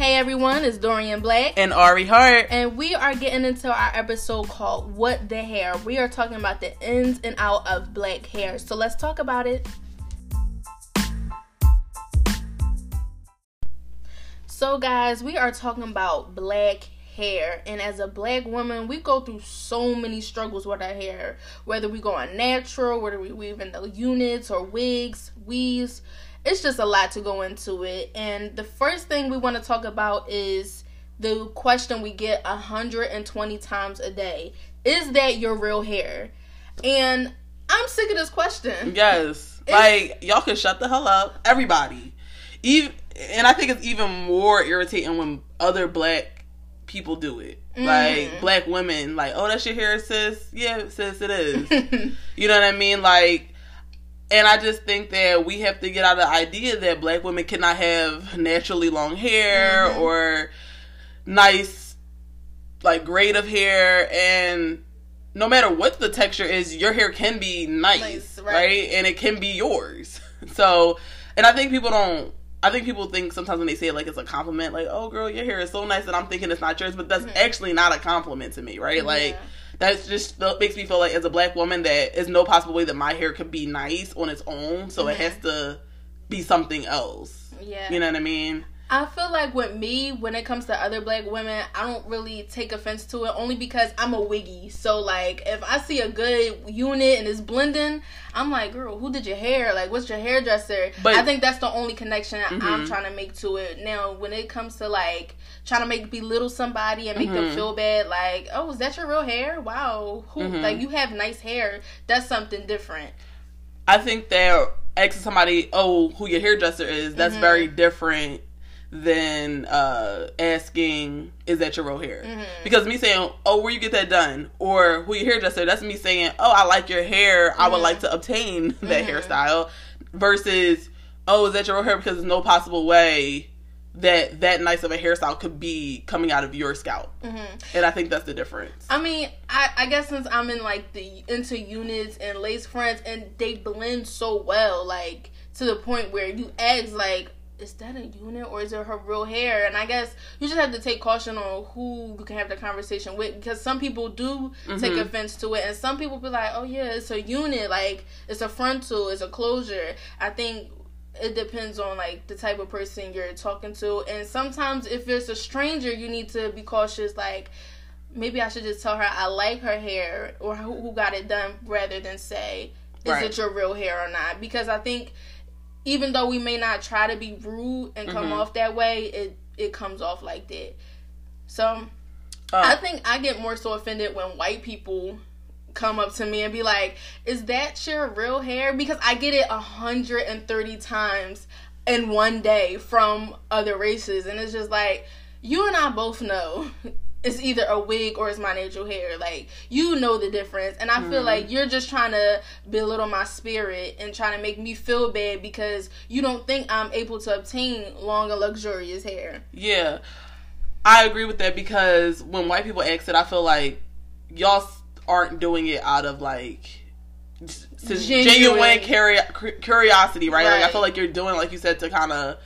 [0.00, 1.58] Hey everyone, it's Dorian Black.
[1.58, 2.46] And Ari Hart.
[2.48, 5.76] And we are getting into our episode called What the Hair.
[5.84, 8.58] We are talking about the ins and out of black hair.
[8.58, 9.68] So let's talk about it.
[14.46, 17.60] So, guys, we are talking about black hair.
[17.66, 21.36] And as a black woman, we go through so many struggles with our hair.
[21.66, 26.00] Whether we go on natural, whether we weave in the units or wigs, weaves
[26.44, 28.10] it's just a lot to go into it.
[28.14, 30.84] And the first thing we want to talk about is
[31.18, 36.30] the question we get 120 times a day Is that your real hair?
[36.82, 37.32] And
[37.68, 38.94] I'm sick of this question.
[38.94, 39.48] Yes.
[39.66, 41.38] It's, like, y'all can shut the hell up.
[41.44, 42.12] Everybody.
[42.62, 46.44] Even, and I think it's even more irritating when other black
[46.86, 47.62] people do it.
[47.76, 47.84] Mm.
[47.84, 50.48] Like black women, like, oh, that's your hair, sis.
[50.52, 51.70] Yeah, sis, it is.
[52.36, 53.00] you know what I mean?
[53.00, 53.49] Like,
[54.30, 57.24] and I just think that we have to get out of the idea that black
[57.24, 60.00] women cannot have naturally long hair mm-hmm.
[60.00, 60.50] or
[61.26, 61.96] nice,
[62.82, 64.08] like, grade of hair.
[64.12, 64.84] And
[65.34, 68.54] no matter what the texture is, your hair can be nice, nice right.
[68.54, 68.88] right?
[68.92, 70.20] And it can be yours.
[70.54, 70.98] So,
[71.36, 72.32] and I think people don't.
[72.62, 75.10] I think people think sometimes when they say it like it's a compliment, like, "Oh,
[75.10, 77.36] girl, your hair is so nice," and I'm thinking it's not yours, but that's mm-hmm.
[77.36, 79.04] actually not a compliment to me, right?
[79.04, 79.38] Like,
[79.80, 82.84] that just makes me feel like as a black woman that is no possible way
[82.84, 85.10] that my hair could be nice on its own so mm-hmm.
[85.10, 85.80] it has to
[86.28, 87.52] be something else.
[87.60, 87.92] Yeah.
[87.92, 91.00] You know what i mean I feel like with me, when it comes to other
[91.00, 94.68] black women, I don't really take offense to it only because I'm a wiggy.
[94.68, 98.02] So like, if I see a good unit and it's blending,
[98.34, 99.72] I'm like, girl, who did your hair?
[99.74, 100.90] Like, what's your hairdresser?
[101.04, 102.66] But I think that's the only connection mm-hmm.
[102.66, 103.78] I'm trying to make to it.
[103.78, 107.44] Now, when it comes to like trying to make belittle somebody and make mm-hmm.
[107.44, 109.60] them feel bad, like, oh, is that your real hair?
[109.60, 110.40] Wow, who?
[110.40, 110.62] Mm-hmm.
[110.62, 111.80] Like, you have nice hair.
[112.08, 113.12] That's something different.
[113.86, 117.40] I think that asking somebody, oh, who your hairdresser is, that's mm-hmm.
[117.40, 118.40] very different
[118.90, 122.64] than uh, asking, "Is that your real hair?" Mm-hmm.
[122.64, 125.96] Because me saying, "Oh, where you get that done?" or "Who your hairdresser?" That's me
[125.96, 127.50] saying, "Oh, I like your hair.
[127.50, 127.60] Mm-hmm.
[127.60, 127.82] I would mm-hmm.
[127.82, 129.10] like to obtain that mm-hmm.
[129.10, 129.70] hairstyle."
[130.12, 130.88] Versus,
[131.28, 133.50] "Oh, is that your real hair?" Because there's no possible way
[133.96, 137.44] that that nice of a hairstyle could be coming out of your scalp mm-hmm.
[137.74, 140.92] and i think that's the difference i mean I, I guess since i'm in like
[140.92, 146.12] the into units and lace fronts and they blend so well like to the point
[146.12, 149.66] where you ask like is that a unit or is it her real hair?
[149.66, 152.56] And I guess you just have to take caution on who you can have the
[152.56, 154.78] conversation with because some people do mm-hmm.
[154.78, 158.04] take offense to it, and some people be like, "Oh yeah, it's a unit, like
[158.28, 160.70] it's a frontal, it's a closure." I think
[161.20, 165.28] it depends on like the type of person you're talking to, and sometimes if it's
[165.28, 167.50] a stranger, you need to be cautious, like.
[168.12, 171.52] Maybe I should just tell her I like her hair or who got it done
[171.64, 172.72] rather than say,
[173.04, 173.24] is right.
[173.26, 174.40] it your real hair or not?
[174.40, 175.12] Because I think
[175.84, 178.34] even though we may not try to be rude and come mm-hmm.
[178.34, 180.74] off that way, it it comes off like that.
[181.46, 181.86] So uh,
[182.52, 185.18] I think I get more so offended when white people
[185.74, 189.34] come up to me and be like, "Is that your real hair?" Because I get
[189.34, 191.46] it 130 times
[191.86, 195.06] in one day from other races and it's just like
[195.40, 196.70] you and I both know
[197.22, 199.18] it's either a wig or it's my natural hair.
[199.18, 201.10] Like you know the difference, and I mm.
[201.10, 205.12] feel like you're just trying to belittle my spirit and trying to make me feel
[205.12, 209.42] bad because you don't think I'm able to obtain long and luxurious hair.
[209.52, 209.98] Yeah,
[210.84, 213.82] I agree with that because when white people ask it, I feel like
[214.34, 214.66] y'all
[215.06, 216.80] aren't doing it out of like
[217.86, 218.78] genuine, genuine
[219.60, 220.46] curiosity, right?
[220.46, 220.60] right?
[220.60, 222.38] Like I feel like you're doing, like you said, to kind of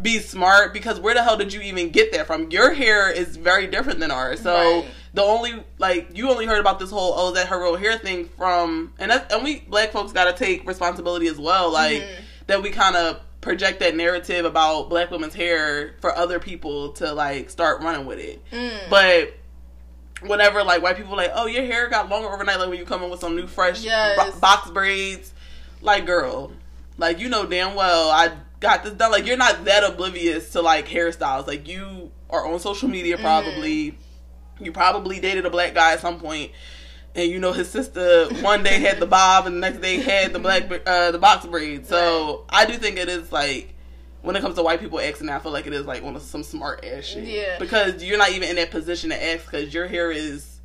[0.00, 2.50] be smart because where the hell did you even get that from?
[2.50, 4.40] Your hair is very different than ours.
[4.40, 4.84] So right.
[5.14, 8.26] the only like you only heard about this whole oh that her real hair thing
[8.36, 11.72] from and that's and we black folks got to take responsibility as well.
[11.72, 12.22] Like mm-hmm.
[12.46, 17.12] that we kind of project that narrative about black women's hair for other people to
[17.12, 18.42] like start running with it.
[18.50, 18.90] Mm.
[18.90, 19.34] But
[20.28, 23.02] whenever like white people like oh your hair got longer overnight like when you come
[23.04, 24.16] in with some new fresh yes.
[24.18, 25.32] bo- box braids
[25.80, 26.50] like girl
[26.96, 29.10] like you know damn well I got this done.
[29.10, 31.46] Like you're not that oblivious to like hairstyles.
[31.46, 33.24] Like you are on social media mm-hmm.
[33.24, 33.92] probably.
[33.92, 33.94] Mm.
[34.60, 36.50] You probably dated a black guy at some point,
[37.14, 40.32] and you know his sister one day had the bob and the next day had
[40.32, 41.86] the black uh, the box braid.
[41.86, 42.64] So right.
[42.64, 43.74] I do think it is like
[44.22, 46.22] when it comes to white people asking, I feel like it is like one of
[46.22, 47.24] some smart ass shit.
[47.24, 50.57] Yeah, because you're not even in that position to ask because your hair is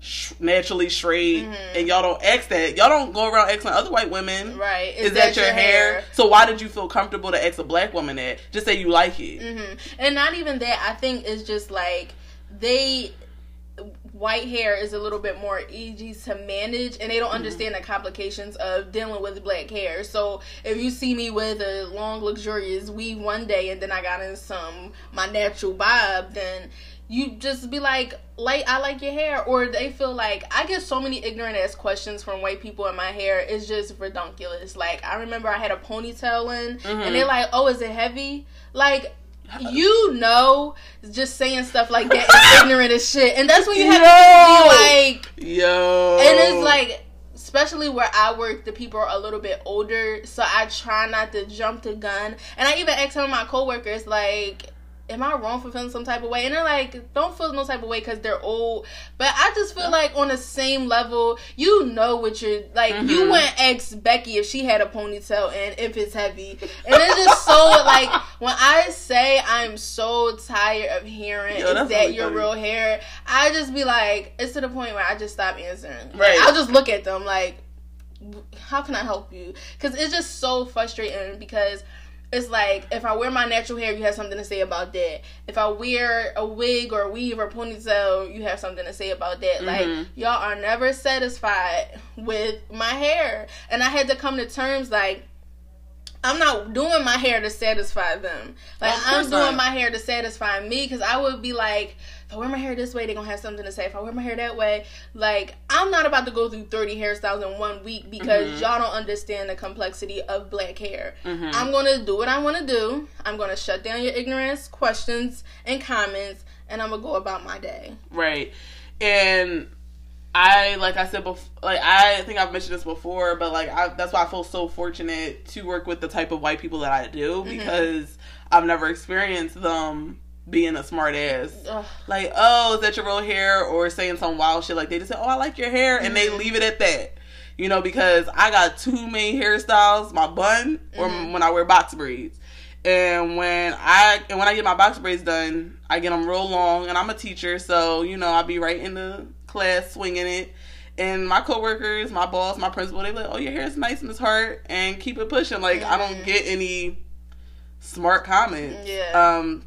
[0.00, 1.76] sh- naturally straight, mm-hmm.
[1.76, 2.76] and y'all don't ask that.
[2.76, 4.94] Y'all don't go around asking other white women, right?
[4.96, 5.92] Is, is that, that, your, hair?
[5.94, 6.04] hair?
[6.12, 8.40] So why did you feel comfortable to ask a black woman that?
[8.52, 9.74] Just say you like it, mm-hmm.
[9.98, 10.84] and not even that.
[10.88, 12.14] I think it's just like
[12.58, 13.12] they
[14.12, 17.36] white hair is a little bit more easy to manage and they don't mm-hmm.
[17.36, 20.02] understand the complications of dealing with black hair.
[20.04, 24.00] So if you see me with a long luxurious weave one day and then I
[24.02, 26.70] got in some my natural bob, then
[27.08, 30.82] you just be like, like I like your hair, or they feel like I get
[30.82, 33.38] so many ignorant ass questions from white people in my hair.
[33.40, 34.76] It's just redonkulous.
[34.76, 36.88] Like I remember I had a ponytail in, mm-hmm.
[36.88, 39.14] and they're like, "Oh, is it heavy?" Like
[39.60, 40.74] you know,
[41.12, 44.06] just saying stuff like that is ignorant as shit, and that's when you have yo,
[44.48, 47.02] to be like, yo, and it's like.
[47.34, 51.32] Especially where I work, the people are a little bit older, so I try not
[51.32, 52.34] to jump the gun.
[52.56, 54.72] And I even ask some of my coworkers, like,
[55.08, 56.46] am I wrong for feeling some type of way?
[56.46, 58.86] And they're like, don't feel no type of way because they're old.
[59.18, 62.94] But I just feel like on the same level, you know what you're like.
[62.94, 63.08] Mm-hmm.
[63.08, 66.58] You wouldn't ask Becky if she had a ponytail and if it's heavy.
[66.60, 67.52] And it's just so
[67.86, 68.10] like
[68.40, 72.36] when I say I'm so tired of hearing Yo, is that your funny.
[72.36, 75.94] real hair, I just be like, it's to the point where I just stop answering.
[76.14, 76.38] Right.
[76.40, 77.58] I'll just look at them like,
[78.58, 79.54] how can I help you?
[79.78, 81.84] Because it's just so frustrating because
[82.32, 85.20] it's like if I wear my natural hair, you have something to say about that.
[85.46, 89.10] If I wear a wig or a weave or ponytail, you have something to say
[89.10, 89.60] about that.
[89.60, 89.66] Mm-hmm.
[89.66, 94.90] Like y'all are never satisfied with my hair, and I had to come to terms
[94.90, 95.24] like.
[96.24, 98.56] I'm not doing my hair to satisfy them.
[98.80, 99.56] Like I'm doing not.
[99.56, 101.94] my hair to satisfy me because I would be like,
[102.28, 103.84] if I wear my hair this way, they're gonna have something to say.
[103.86, 104.84] If I wear my hair that way,
[105.14, 108.62] like I'm not about to go through 30 hairstyles in one week because mm-hmm.
[108.62, 111.14] y'all don't understand the complexity of black hair.
[111.24, 111.50] Mm-hmm.
[111.54, 113.06] I'm gonna do what I wanna do.
[113.24, 117.58] I'm gonna shut down your ignorance, questions, and comments, and I'm gonna go about my
[117.58, 117.94] day.
[118.10, 118.52] Right.
[119.00, 119.68] And
[120.34, 123.88] I like I said before, like I think I've mentioned this before, but like I,
[123.88, 126.92] that's why I feel so fortunate to work with the type of white people that
[126.92, 127.50] I do mm-hmm.
[127.50, 128.54] because mm-hmm.
[128.54, 131.52] I've never experienced them being a smart ass.
[131.68, 131.84] Ugh.
[132.06, 133.64] Like, oh, is that your real hair?
[133.64, 136.14] Or saying some wild shit like they just say, oh, I like your hair, and
[136.14, 136.14] mm-hmm.
[136.14, 137.14] they leave it at that.
[137.58, 141.32] You know, because I got two main hairstyles: my bun or mm-hmm.
[141.32, 142.38] when I wear box braids.
[142.84, 146.48] And when I and when I get my box braids done, I get them real
[146.48, 146.86] long.
[146.86, 150.52] And I'm a teacher, so you know I'll be right in the class swinging it.
[150.98, 154.10] And my coworkers, my boss, my principal, they like, "Oh, your hair is nice and
[154.10, 155.60] it's hard," and keep it pushing.
[155.60, 155.92] Like mm-hmm.
[155.92, 156.24] I don't mm-hmm.
[156.24, 157.04] get any
[157.80, 158.88] smart comments.
[158.88, 159.10] Yeah.
[159.38, 159.64] Um,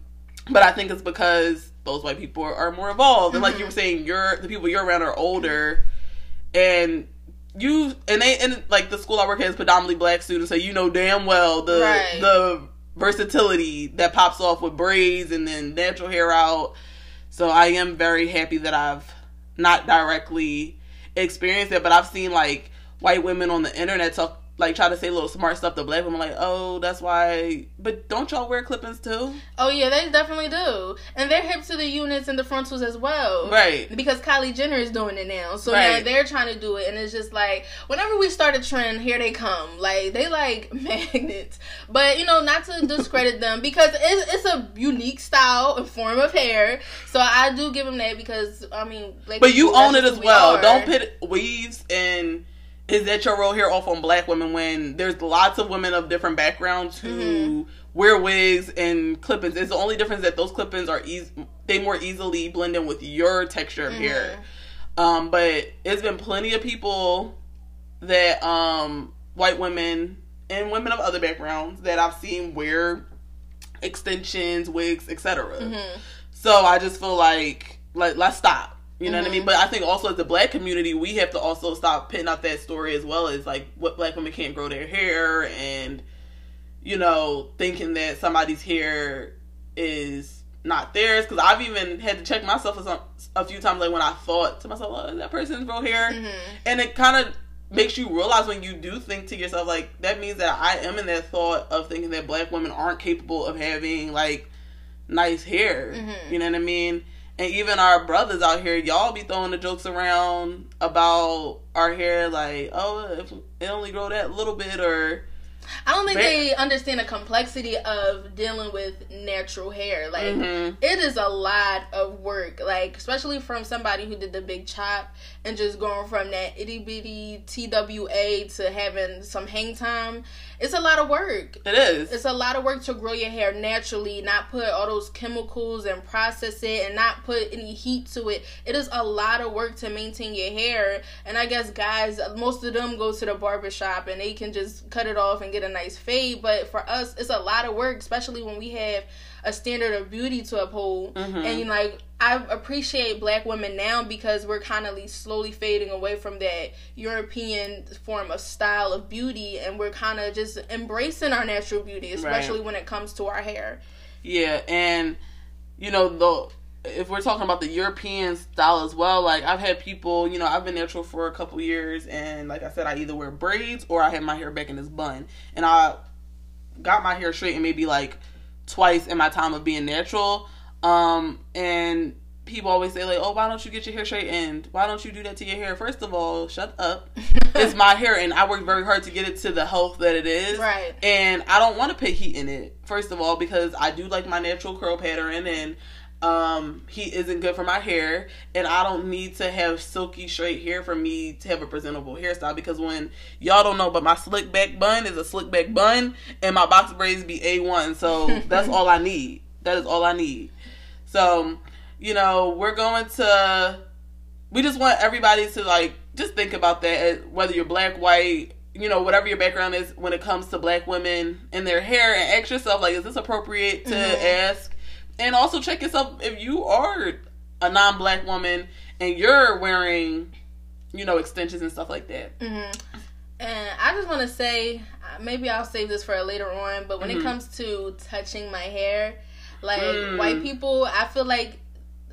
[0.52, 3.72] but I think it's because those white people are more evolved, and like you were
[3.72, 3.80] mm-hmm.
[3.80, 5.86] saying, you're the people you're around are older,
[6.54, 7.08] and
[7.58, 10.56] you and they and like the school I work at is predominantly black students, so
[10.56, 12.18] you know damn well the right.
[12.20, 16.74] the versatility that pops off with braids and then natural hair out.
[17.30, 19.12] So I am very happy that I've
[19.58, 20.80] not directly
[21.16, 24.98] experienced it, but I've seen like white women on the internet talk like try to
[24.98, 27.66] say little smart stuff to black women, like, oh, that's why.
[27.80, 29.34] But don't y'all wear clip-ins too?
[29.58, 32.98] Oh yeah, they definitely do, and they're hip to the units and the frontals as
[32.98, 33.90] well, right?
[33.96, 36.00] Because Kylie Jenner is doing it now, so right.
[36.00, 39.02] now they're trying to do it, and it's just like whenever we start a trend,
[39.02, 41.58] here they come, like they like magnets.
[41.88, 46.20] But you know, not to discredit them because it's, it's a unique style and form
[46.20, 49.96] of hair, so I do give them that because I mean, like, but you own
[49.96, 50.58] it as well.
[50.58, 50.62] Are.
[50.62, 52.46] Don't put weaves and
[52.90, 56.10] is that your role here off on black women when there's lots of women of
[56.10, 57.70] different backgrounds who mm-hmm.
[57.94, 59.56] wear wigs and clip-ins.
[59.56, 61.32] It's the only difference that those clip-ins are easy,
[61.68, 64.04] they more easily blend in with your texture of mm-hmm.
[64.04, 64.40] hair.
[64.98, 67.38] Um, but it's been plenty of people
[68.02, 70.18] that um, white women
[70.50, 73.06] and women of other backgrounds that I've seen wear
[73.84, 75.60] extensions, wigs, etc.
[75.60, 76.00] Mm-hmm.
[76.32, 79.24] So I just feel like like let's stop you know mm-hmm.
[79.24, 79.40] what I mean?
[79.42, 79.46] Mm-hmm.
[79.46, 82.42] But I think also as the black community, we have to also stop putting out
[82.44, 86.04] that story as well as like what black women can't grow their hair and,
[86.84, 89.34] you know, thinking that somebody's hair
[89.76, 91.26] is not theirs.
[91.26, 93.00] Because I've even had to check myself a, some,
[93.36, 96.12] a few times, like when I thought to myself, oh, that person's real hair?
[96.12, 96.56] Mm-hmm.
[96.66, 97.34] And it kind of
[97.72, 100.98] makes you realize when you do think to yourself, like, that means that I am
[100.98, 104.50] in that thought of thinking that black women aren't capable of having, like,
[105.08, 105.94] nice hair.
[105.96, 106.34] Mm-hmm.
[106.34, 107.04] You know what I mean?
[107.40, 112.28] And even our brothers out here, y'all be throwing the jokes around about our hair,
[112.28, 113.32] like, oh, if
[113.62, 115.24] it only grow that little bit, or
[115.86, 120.10] I don't think they understand the complexity of dealing with natural hair.
[120.10, 120.76] Like mm-hmm.
[120.82, 122.62] it is a lot of work.
[122.64, 125.14] Like especially from somebody who did the big chop
[125.46, 130.24] and just going from that itty bitty TWA to having some hang time.
[130.60, 131.58] It's a lot of work.
[131.66, 132.12] It is.
[132.12, 135.86] It's a lot of work to grow your hair naturally, not put all those chemicals
[135.86, 138.44] and process it and not put any heat to it.
[138.66, 141.04] It is a lot of work to maintain your hair.
[141.26, 144.52] And I guess guys, most of them go to the barber shop and they can
[144.52, 146.42] just cut it off and get get a nice fade.
[146.42, 149.04] But for us, it's a lot of work, especially when we have
[149.44, 151.16] a standard of beauty to uphold.
[151.16, 151.38] Mm-hmm.
[151.38, 156.40] And like I appreciate black women now because we're kind of slowly fading away from
[156.40, 161.82] that European form of style of beauty, and we're kind of just embracing our natural
[161.82, 162.66] beauty, especially right.
[162.66, 163.80] when it comes to our hair.
[164.22, 165.16] Yeah, and
[165.78, 166.54] you know the
[166.86, 170.46] if we're talking about the European style as well, like I've had people, you know,
[170.46, 173.86] I've been natural for a couple years, and like I said, I either wear braids
[173.88, 175.96] or I have my hair back in this bun, and I
[176.82, 178.18] got my hair straight straightened maybe like
[178.70, 180.48] twice in my time of being natural.
[180.84, 184.68] Um, and people always say like, "Oh, why don't you get your hair straightened?
[184.72, 187.10] Why don't you do that to your hair?" First of all, shut up.
[187.56, 190.16] it's my hair, and I work very hard to get it to the health that
[190.16, 190.60] it is.
[190.60, 190.94] Right.
[191.04, 192.78] And I don't want to put heat in it.
[192.86, 195.76] First of all, because I do like my natural curl pattern, and
[196.22, 200.62] um he isn't good for my hair and i don't need to have silky straight
[200.62, 203.10] hair for me to have a presentable hairstyle because when
[203.40, 206.66] y'all don't know but my slick back bun is a slick back bun and my
[206.66, 210.52] box braids be a1 so that's all i need that is all i need
[211.06, 211.58] so
[212.00, 213.80] you know we're going to
[214.52, 218.90] we just want everybody to like just think about that whether you're black white you
[218.90, 222.42] know whatever your background is when it comes to black women and their hair and
[222.42, 224.26] ask yourself like is this appropriate to mm-hmm.
[224.26, 224.76] ask
[225.20, 227.14] and also check yourself if you are
[227.62, 228.68] a non-black woman
[229.00, 230.32] and you're wearing,
[230.94, 232.40] you know, extensions and stuff like that.
[232.40, 232.72] Mm-hmm.
[233.42, 236.86] And I just want to say, uh, maybe I'll save this for later on.
[236.88, 237.20] But when mm-hmm.
[237.20, 239.16] it comes to touching my hair,
[239.62, 240.18] like mm.
[240.18, 241.60] white people, I feel like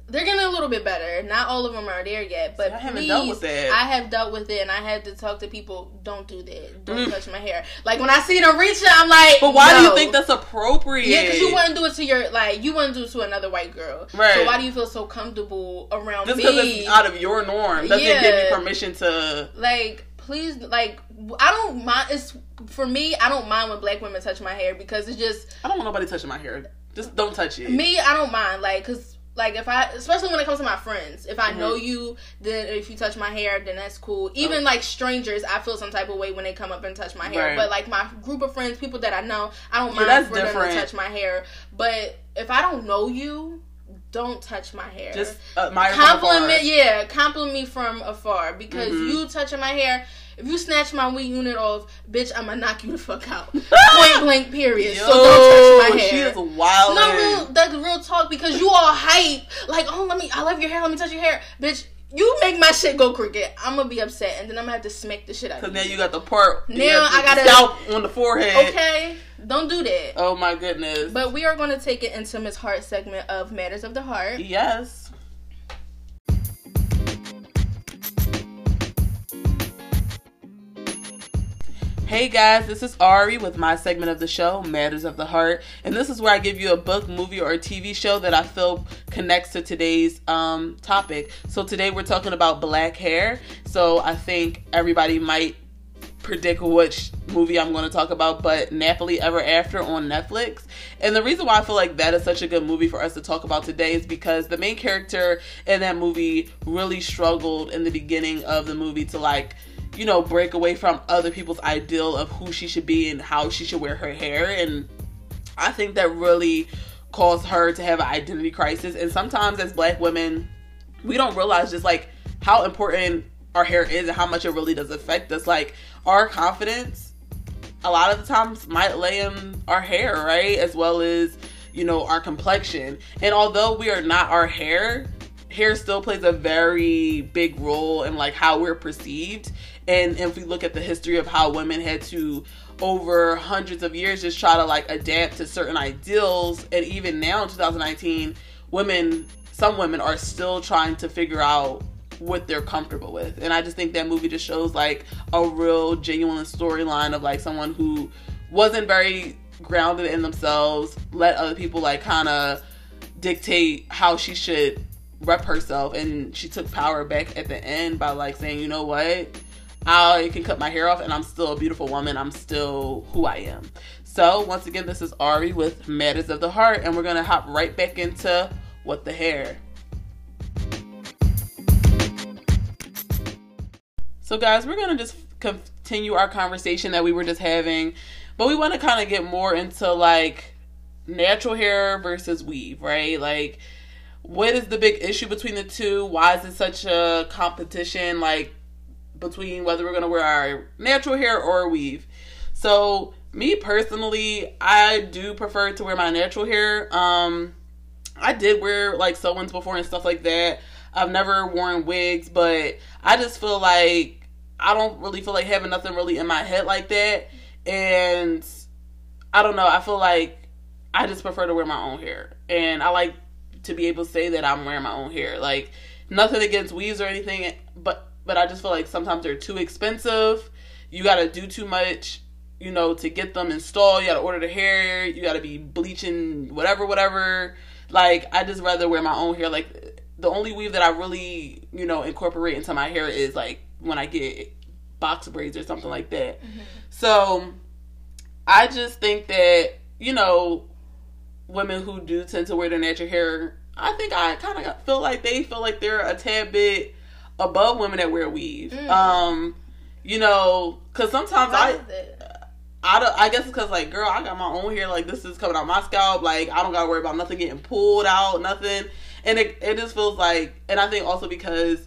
[0.08, 1.26] they're getting a little bit better.
[1.26, 3.72] Not all of them are there yet, but I haven't please, dealt with that.
[3.72, 5.98] I have dealt with it, and I had to talk to people.
[6.04, 6.84] Don't do that.
[6.84, 7.10] Don't mm.
[7.10, 7.64] touch my hair.
[7.84, 9.78] Like when I see them reaching, I'm like, but why no.
[9.78, 11.08] do you think that's appropriate?
[11.08, 13.50] Yeah, because you wouldn't do it to your like you wouldn't do it to another
[13.50, 14.06] white girl.
[14.14, 14.34] Right.
[14.34, 16.44] So why do you feel so comfortable around Just me?
[16.44, 18.22] Just because it's out of your norm doesn't yeah.
[18.22, 20.04] give you permission to like.
[20.18, 20.98] Please, like,
[21.38, 22.08] I don't mind.
[22.10, 22.36] It's
[22.66, 23.14] for me.
[23.14, 25.56] I don't mind when black women touch my hair because it's just.
[25.62, 26.66] I don't want nobody touching my hair.
[26.96, 27.70] Just don't touch it.
[27.70, 28.60] Me, I don't mind.
[28.60, 31.60] Like, cause like if I, especially when it comes to my friends, if I mm-hmm.
[31.60, 34.30] know you, then if you touch my hair, then that's cool.
[34.34, 34.62] Even oh.
[34.62, 37.26] like strangers, I feel some type of way when they come up and touch my
[37.26, 37.48] hair.
[37.48, 37.56] Right.
[37.56, 40.54] But like my group of friends, people that I know, I don't mind for different.
[40.54, 41.44] them to touch my hair.
[41.76, 43.62] But if I don't know you,
[44.10, 45.12] don't touch my hair.
[45.12, 49.08] Just uh, my compliment, yeah, compliment me from afar because mm-hmm.
[49.08, 52.92] you touching my hair if you snatch my wing unit off, bitch, I'ma knock you
[52.92, 53.52] the fuck out.
[53.52, 54.96] Point blank, period.
[54.96, 56.10] Yo, so don't touch my hair.
[56.10, 56.94] She is wild.
[56.94, 59.42] No, real, that's real talk because you all hype.
[59.68, 60.82] Like, oh, let me, I love your hair.
[60.82, 61.86] Let me touch your hair, bitch.
[62.14, 63.50] You make my shit go crooked.
[63.64, 65.60] I'm gonna be upset, and then I'm gonna have to smack the shit out.
[65.60, 66.68] Cause now you got the part.
[66.68, 68.68] Now I got a scalp on the forehead.
[68.68, 70.12] Okay, don't do that.
[70.16, 71.10] Oh my goodness.
[71.12, 74.38] But we are gonna take it into Miss Hart segment of Matters of the Heart.
[74.38, 75.05] Yes.
[82.06, 85.64] Hey guys, this is Ari with my segment of the show, Matters of the Heart.
[85.82, 88.44] And this is where I give you a book, movie, or TV show that I
[88.44, 91.32] feel connects to today's um, topic.
[91.48, 93.40] So today we're talking about black hair.
[93.64, 95.56] So I think everybody might
[96.22, 100.62] predict which movie I'm going to talk about, but Nappily Ever After on Netflix.
[101.00, 103.14] And the reason why I feel like that is such a good movie for us
[103.14, 107.82] to talk about today is because the main character in that movie really struggled in
[107.82, 109.56] the beginning of the movie to like
[109.96, 113.48] you know, break away from other people's ideal of who she should be and how
[113.50, 114.50] she should wear her hair.
[114.50, 114.88] And
[115.56, 116.68] I think that really
[117.12, 118.94] caused her to have an identity crisis.
[118.94, 120.48] And sometimes as black women,
[121.02, 122.08] we don't realize just like
[122.42, 123.24] how important
[123.54, 125.46] our hair is and how much it really does affect us.
[125.46, 125.74] Like
[126.04, 127.14] our confidence,
[127.84, 130.58] a lot of the times might lay in our hair, right?
[130.58, 131.38] As well as,
[131.72, 132.98] you know, our complexion.
[133.22, 135.06] And although we are not our hair,
[135.50, 139.52] hair still plays a very big role in like how we're perceived
[139.88, 142.44] and if we look at the history of how women had to
[142.80, 146.66] over hundreds of years just try to like adapt to certain ideals.
[146.72, 148.34] And even now in 2019
[148.70, 151.82] women some women are still trying to figure out
[152.18, 153.38] what they're comfortable with.
[153.42, 157.40] And i just think that movie just shows like a real genuine storyline of like
[157.40, 158.10] someone who
[158.50, 162.62] wasn't very grounded in themselves let other people like kind of
[163.20, 164.84] dictate how she should
[165.20, 165.94] rep herself.
[165.94, 169.28] And she took power back at the end by like saying you know what
[169.88, 172.16] I can cut my hair off and I'm still a beautiful woman.
[172.16, 173.62] I'm still who I am.
[174.02, 177.22] So, once again, this is Ari with Matters of the Heart, and we're going to
[177.22, 178.50] hop right back into
[178.82, 179.58] What the Hair.
[184.22, 187.92] So, guys, we're going to just continue our conversation that we were just having,
[188.36, 190.54] but we want to kind of get more into like
[191.06, 193.20] natural hair versus weave, right?
[193.20, 193.58] Like,
[194.22, 196.06] what is the big issue between the two?
[196.06, 198.18] Why is it such a competition?
[198.18, 198.52] Like,
[199.18, 202.06] between whether we're going to wear our natural hair or weave.
[202.52, 206.88] So, Me personally, I do prefer to wear my natural hair.
[206.90, 207.54] Um,
[208.16, 210.60] I did wear like sew-ins before and stuff like that.
[210.94, 214.26] I've never worn wigs, but I just feel like
[214.58, 217.28] I don't really feel like having nothing really in my head like that.
[217.66, 218.42] And
[219.34, 220.48] I don't know, I feel like
[220.94, 222.38] I just prefer to wear my own hair.
[222.48, 223.14] And I like
[223.64, 225.38] to be able to say that I'm wearing my own hair.
[225.38, 225.70] Like
[226.08, 230.50] nothing against weaves or anything, but but I just feel like sometimes they're too expensive.
[230.90, 232.20] You got to do too much
[232.58, 236.54] you know, to get them installed, you gotta order the hair, you gotta be bleaching,
[236.54, 237.56] whatever, whatever.
[237.90, 239.48] Like, I just rather wear my own hair.
[239.48, 243.60] Like, the only weave that I really, you know, incorporate into my hair is like
[243.80, 244.52] when I get
[244.98, 246.40] box braids or something like that.
[246.40, 246.60] Mm-hmm.
[246.88, 247.52] So,
[248.46, 250.64] I just think that, you know,
[251.48, 255.02] women who do tend to wear their natural hair, I think I kind of feel
[255.02, 256.94] like they feel like they're a tad bit
[257.38, 258.72] above women that wear weave.
[258.72, 258.88] Mm.
[258.88, 259.54] Um,
[260.02, 261.80] you know, because sometimes I.
[262.88, 264.86] I, don't, I guess it's because like girl, I got my own hair.
[264.86, 266.22] Like this is coming out my scalp.
[266.22, 268.84] Like I don't gotta worry about nothing getting pulled out, nothing.
[269.24, 271.84] And it it just feels like, and I think also because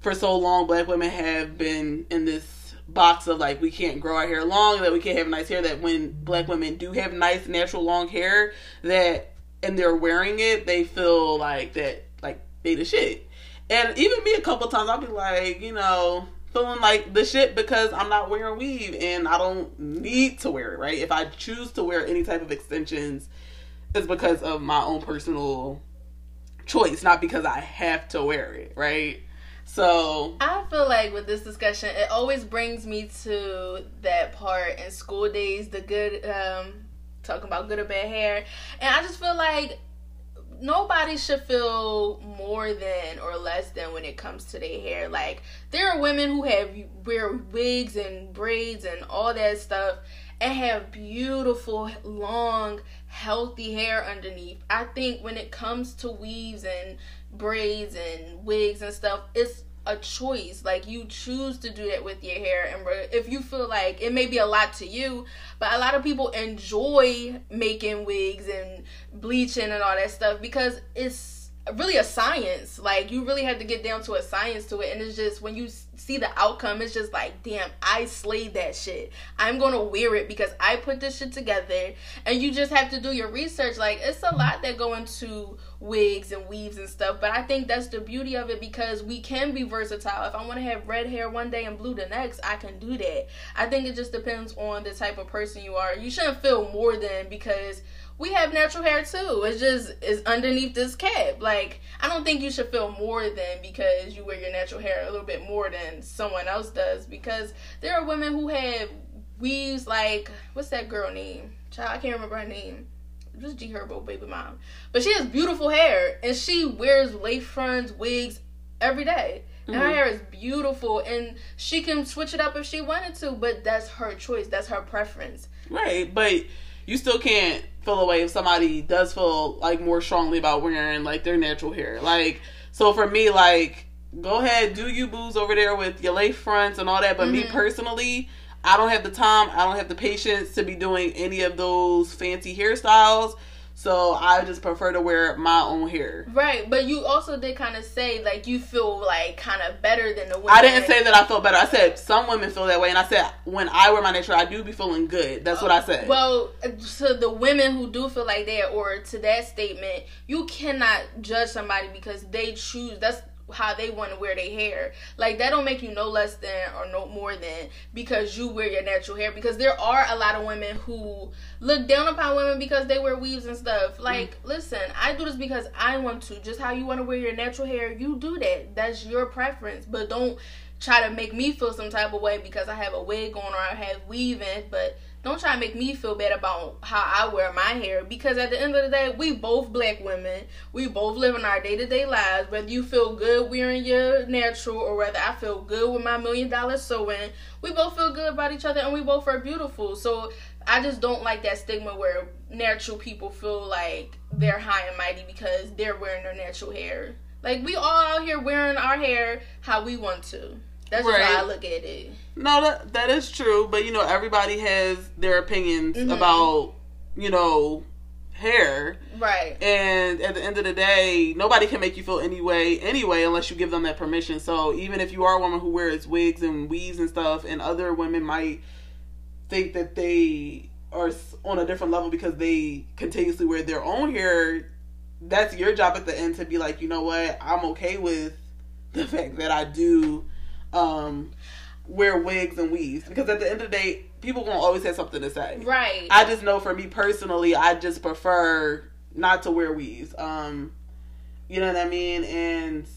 [0.00, 4.16] for so long black women have been in this box of like we can't grow
[4.16, 5.62] our hair long, that we can't have nice hair.
[5.62, 9.32] That when black women do have nice natural long hair, that
[9.62, 13.28] and they're wearing it, they feel like that like they the shit.
[13.72, 17.54] And even me a couple times, I'll be like, you know, feeling like the shit
[17.54, 20.98] because I'm not wearing weave and I don't need to wear it, right?
[20.98, 23.30] If I choose to wear any type of extensions,
[23.94, 25.80] it's because of my own personal
[26.66, 29.22] choice, not because I have to wear it, right?
[29.64, 34.90] So I feel like with this discussion, it always brings me to that part in
[34.90, 36.74] school days, the good um
[37.22, 38.44] talking about good or bad hair.
[38.80, 39.78] And I just feel like
[40.62, 45.08] nobody should feel more than or less than when it comes to their hair.
[45.08, 46.70] Like there are women who have
[47.04, 49.98] wear wigs and braids and all that stuff
[50.40, 54.62] and have beautiful long healthy hair underneath.
[54.70, 56.96] I think when it comes to weaves and
[57.32, 60.62] braids and wigs and stuff, it's a choice.
[60.64, 64.12] Like you choose to do that with your hair, and if you feel like it
[64.12, 65.26] may be a lot to you,
[65.58, 70.80] but a lot of people enjoy making wigs and bleaching and all that stuff because
[70.94, 71.41] it's
[71.76, 72.78] really a science.
[72.78, 75.42] Like you really have to get down to a science to it, and it's just
[75.42, 79.12] when you see the outcome, it's just like, damn, I slayed that shit.
[79.38, 81.94] I'm gonna wear it because I put this shit together,
[82.26, 83.76] and you just have to do your research.
[83.78, 87.68] Like it's a lot that go into wigs and weaves and stuff, but I think
[87.68, 90.26] that's the beauty of it because we can be versatile.
[90.26, 92.78] If I want to have red hair one day and blue the next, I can
[92.78, 93.28] do that.
[93.56, 95.94] I think it just depends on the type of person you are.
[95.94, 97.82] You shouldn't feel more than because
[98.18, 99.42] we have natural hair too.
[99.44, 101.40] It's just it's underneath this cap.
[101.40, 105.04] Like I don't think you should feel more than because you wear your natural hair
[105.06, 108.88] a little bit more than someone else does because there are women who have
[109.38, 111.52] weaves like what's that girl name?
[111.70, 112.86] Child, I can't remember her name.
[113.40, 114.58] Just G Herbo baby mom.
[114.92, 118.40] But she has beautiful hair and she wears lace fronts, wigs
[118.80, 119.42] every day.
[119.66, 119.84] And mm-hmm.
[119.84, 123.64] her hair is beautiful and she can switch it up if she wanted to, but
[123.64, 124.48] that's her choice.
[124.48, 125.48] That's her preference.
[125.70, 126.44] Right, but
[126.84, 131.24] you still can't feel away if somebody does feel like more strongly about wearing like
[131.24, 132.00] their natural hair.
[132.00, 132.40] Like
[132.70, 133.86] so for me, like
[134.20, 137.16] go ahead, do you booze over there with your lace fronts and all that.
[137.16, 137.32] But mm-hmm.
[137.32, 138.28] me personally,
[138.64, 141.56] I don't have the time, I don't have the patience to be doing any of
[141.56, 143.34] those fancy hairstyles.
[143.82, 146.24] So I just prefer to wear my own hair.
[146.32, 150.14] Right, but you also did kind of say like you feel like kind of better
[150.14, 150.52] than the women.
[150.52, 151.56] I didn't say that I felt better.
[151.56, 154.38] I said some women feel that way, and I said when I wear my natural,
[154.38, 155.44] I do be feeling good.
[155.44, 156.06] That's what I oh, said.
[156.06, 161.02] Well, to the women who do feel like that, or to that statement, you cannot
[161.20, 163.00] judge somebody because they choose.
[163.00, 163.20] That's
[163.52, 164.92] how they want to wear their hair.
[165.16, 168.70] Like that don't make you no less than or no more than because you wear
[168.70, 169.32] your natural hair.
[169.32, 173.16] Because there are a lot of women who look down upon women because they wear
[173.16, 173.98] weaves and stuff.
[173.98, 174.48] Like, mm.
[174.48, 176.40] listen, I do this because I want to.
[176.40, 178.74] Just how you want to wear your natural hair, you do that.
[178.74, 179.86] That's your preference.
[179.86, 180.38] But don't
[180.80, 183.54] try to make me feel some type of way because I have a wig on
[183.54, 184.64] or I have weaving.
[184.70, 188.38] But don't try to make me feel bad about how I wear my hair because
[188.38, 190.46] at the end of the day, we both black women.
[190.72, 192.50] We both live in our day to day lives.
[192.50, 196.48] Whether you feel good wearing your natural or whether I feel good with my million
[196.48, 197.30] dollar sew-in,
[197.60, 199.94] we both feel good about each other and we both are beautiful.
[199.94, 200.32] So
[200.66, 205.22] I just don't like that stigma where natural people feel like they're high and mighty
[205.26, 207.14] because they're wearing their natural hair.
[207.44, 210.56] Like we all out here wearing our hair how we want to.
[210.92, 211.22] That's right.
[211.22, 212.10] how I look at it.
[212.36, 216.10] No, that that is true, but you know everybody has their opinions mm-hmm.
[216.10, 216.74] about
[217.16, 217.84] you know
[218.32, 218.98] hair.
[219.18, 219.56] Right.
[219.62, 223.22] And at the end of the day, nobody can make you feel any way anyway
[223.22, 224.38] unless you give them that permission.
[224.38, 227.62] So even if you are a woman who wears wigs and weaves and stuff and
[227.62, 228.60] other women might
[229.48, 231.10] think that they are
[231.42, 234.68] on a different level because they continuously wear their own hair,
[235.22, 238.36] that's your job at the end to be like, you know what, I'm okay with
[238.92, 240.26] the fact that I do
[240.72, 241.32] um,
[241.86, 244.96] wear wigs and weaves because at the end of the day, people gonna always have
[244.96, 245.58] something to say.
[245.62, 246.06] Right.
[246.10, 250.14] I just know for me personally, I just prefer not to wear weaves.
[250.16, 250.72] Um,
[251.48, 252.24] you know what I mean?
[252.24, 252.88] And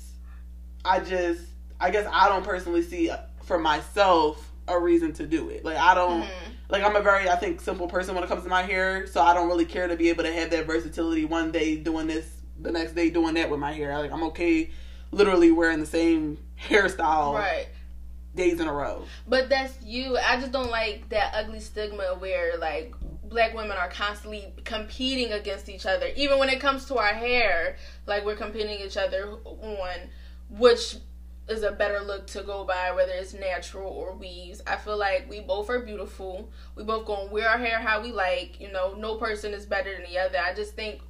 [0.83, 1.41] I just,
[1.79, 3.11] I guess I don't personally see
[3.43, 5.65] for myself a reason to do it.
[5.65, 6.23] Like I don't.
[6.23, 9.07] Mm-hmm like I'm a very I think simple person when it comes to my hair,
[9.07, 11.25] so I don't really care to be able to have that versatility.
[11.25, 12.27] One day doing this,
[12.59, 13.97] the next day doing that with my hair.
[13.97, 14.71] Like I'm okay,
[15.11, 17.67] literally wearing the same hairstyle, right?
[18.35, 19.03] Days in a row.
[19.27, 20.17] But that's you.
[20.17, 25.69] I just don't like that ugly stigma where like black women are constantly competing against
[25.69, 26.07] each other.
[26.15, 30.09] Even when it comes to our hair, like we're competing each other on
[30.49, 30.97] which
[31.47, 34.61] is a better look to go by, whether it's natural or weaves.
[34.65, 36.49] I feel like we both are beautiful.
[36.75, 38.59] We both gonna wear our hair how we like.
[38.59, 40.39] You know, no person is better than the other.
[40.39, 41.01] I just think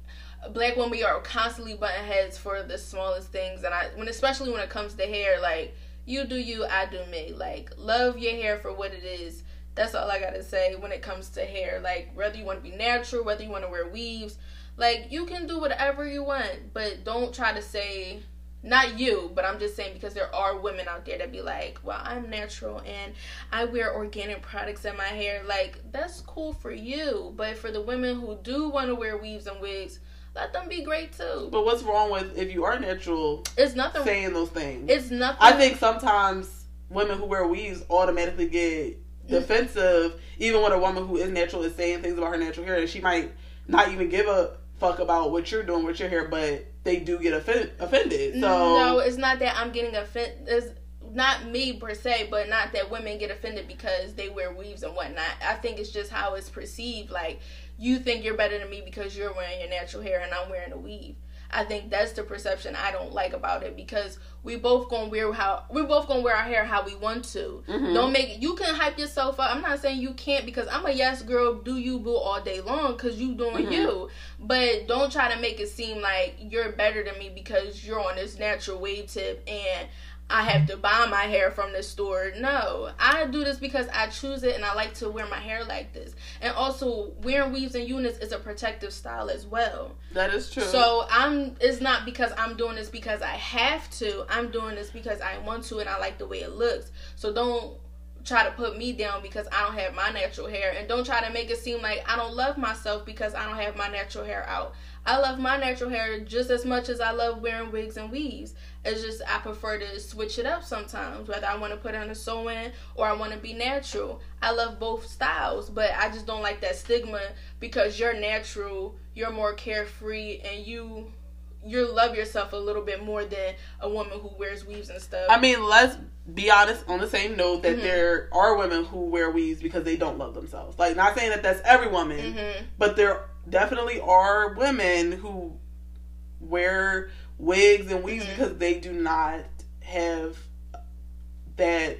[0.52, 4.52] black women we are constantly butting heads for the smallest things, and I when especially
[4.52, 7.32] when it comes to hair, like you do you, I do me.
[7.34, 9.42] Like love your hair for what it is.
[9.74, 11.80] That's all I gotta say when it comes to hair.
[11.82, 14.38] Like whether you want to be natural, whether you want to wear weaves,
[14.76, 18.22] like you can do whatever you want, but don't try to say
[18.66, 21.78] not you, but I'm just saying because there are women out there that be like,
[21.84, 23.12] well, I'm natural and
[23.52, 25.42] I wear organic products in my hair.
[25.46, 27.32] Like, that's cool for you.
[27.36, 30.00] But for the women who do want to wear weaves and wigs,
[30.36, 31.48] let them be great too.
[31.50, 33.44] But what's wrong with if you are natural?
[33.56, 34.88] It's nothing saying those things.
[34.88, 35.38] It's nothing.
[35.40, 41.16] I think sometimes women who wear weaves automatically get defensive, even when a woman who
[41.16, 43.32] is natural is saying things about her natural hair, and she might
[43.66, 47.18] not even give a fuck about what you're doing with your hair, but they do
[47.18, 48.34] get offend- offended.
[48.34, 50.46] So no, it's not that I'm getting offended.
[50.46, 50.68] It's
[51.12, 54.94] not me per se, but not that women get offended because they wear weaves and
[54.94, 55.24] whatnot.
[55.44, 57.10] I think it's just how it's perceived.
[57.10, 57.40] Like
[57.78, 60.72] you think you're better than me because you're wearing your natural hair and I'm wearing
[60.72, 61.16] a weave.
[61.50, 65.32] I think that's the perception I don't like about it because we both gonna wear
[65.32, 67.62] how we both gonna wear our hair how we want to.
[67.68, 67.94] Mm-hmm.
[67.94, 69.54] Don't make you can hype yourself up.
[69.54, 71.54] I'm not saying you can't because I'm a yes girl.
[71.54, 73.72] Do you boo all day long because you doing mm-hmm.
[73.72, 74.08] you.
[74.38, 78.16] But don't try to make it seem like you're better than me because you're on
[78.16, 79.88] this natural wave tip and
[80.28, 82.32] I have to buy my hair from the store.
[82.36, 85.64] No, I do this because I choose it and I like to wear my hair
[85.64, 86.14] like this.
[86.40, 89.92] And also, wearing weaves and units is a protective style as well.
[90.12, 90.64] That is true.
[90.64, 91.54] So I'm.
[91.60, 94.26] It's not because I'm doing this because I have to.
[94.28, 96.90] I'm doing this because I want to and I like the way it looks.
[97.14, 97.76] So don't
[98.26, 101.24] try to put me down because I don't have my natural hair and don't try
[101.24, 104.24] to make it seem like I don't love myself because I don't have my natural
[104.24, 104.74] hair out.
[105.06, 108.54] I love my natural hair just as much as I love wearing wigs and weaves.
[108.84, 112.10] It's just I prefer to switch it up sometimes, whether I want to put on
[112.10, 114.20] a sew-in or I want to be natural.
[114.42, 117.20] I love both styles, but I just don't like that stigma
[117.60, 121.12] because you're natural, you're more carefree, and you
[121.64, 125.26] you love yourself a little bit more than a woman who wears weaves and stuff.
[125.28, 125.96] I mean, let's
[126.32, 127.86] be honest on the same note that mm-hmm.
[127.86, 130.78] there are women who wear weaves because they don't love themselves.
[130.78, 132.64] Like, not saying that that's every woman, mm-hmm.
[132.78, 135.56] but there definitely are women who
[136.40, 138.34] wear wigs and weaves mm-hmm.
[138.34, 139.44] because they do not
[139.80, 140.36] have
[141.56, 141.98] that,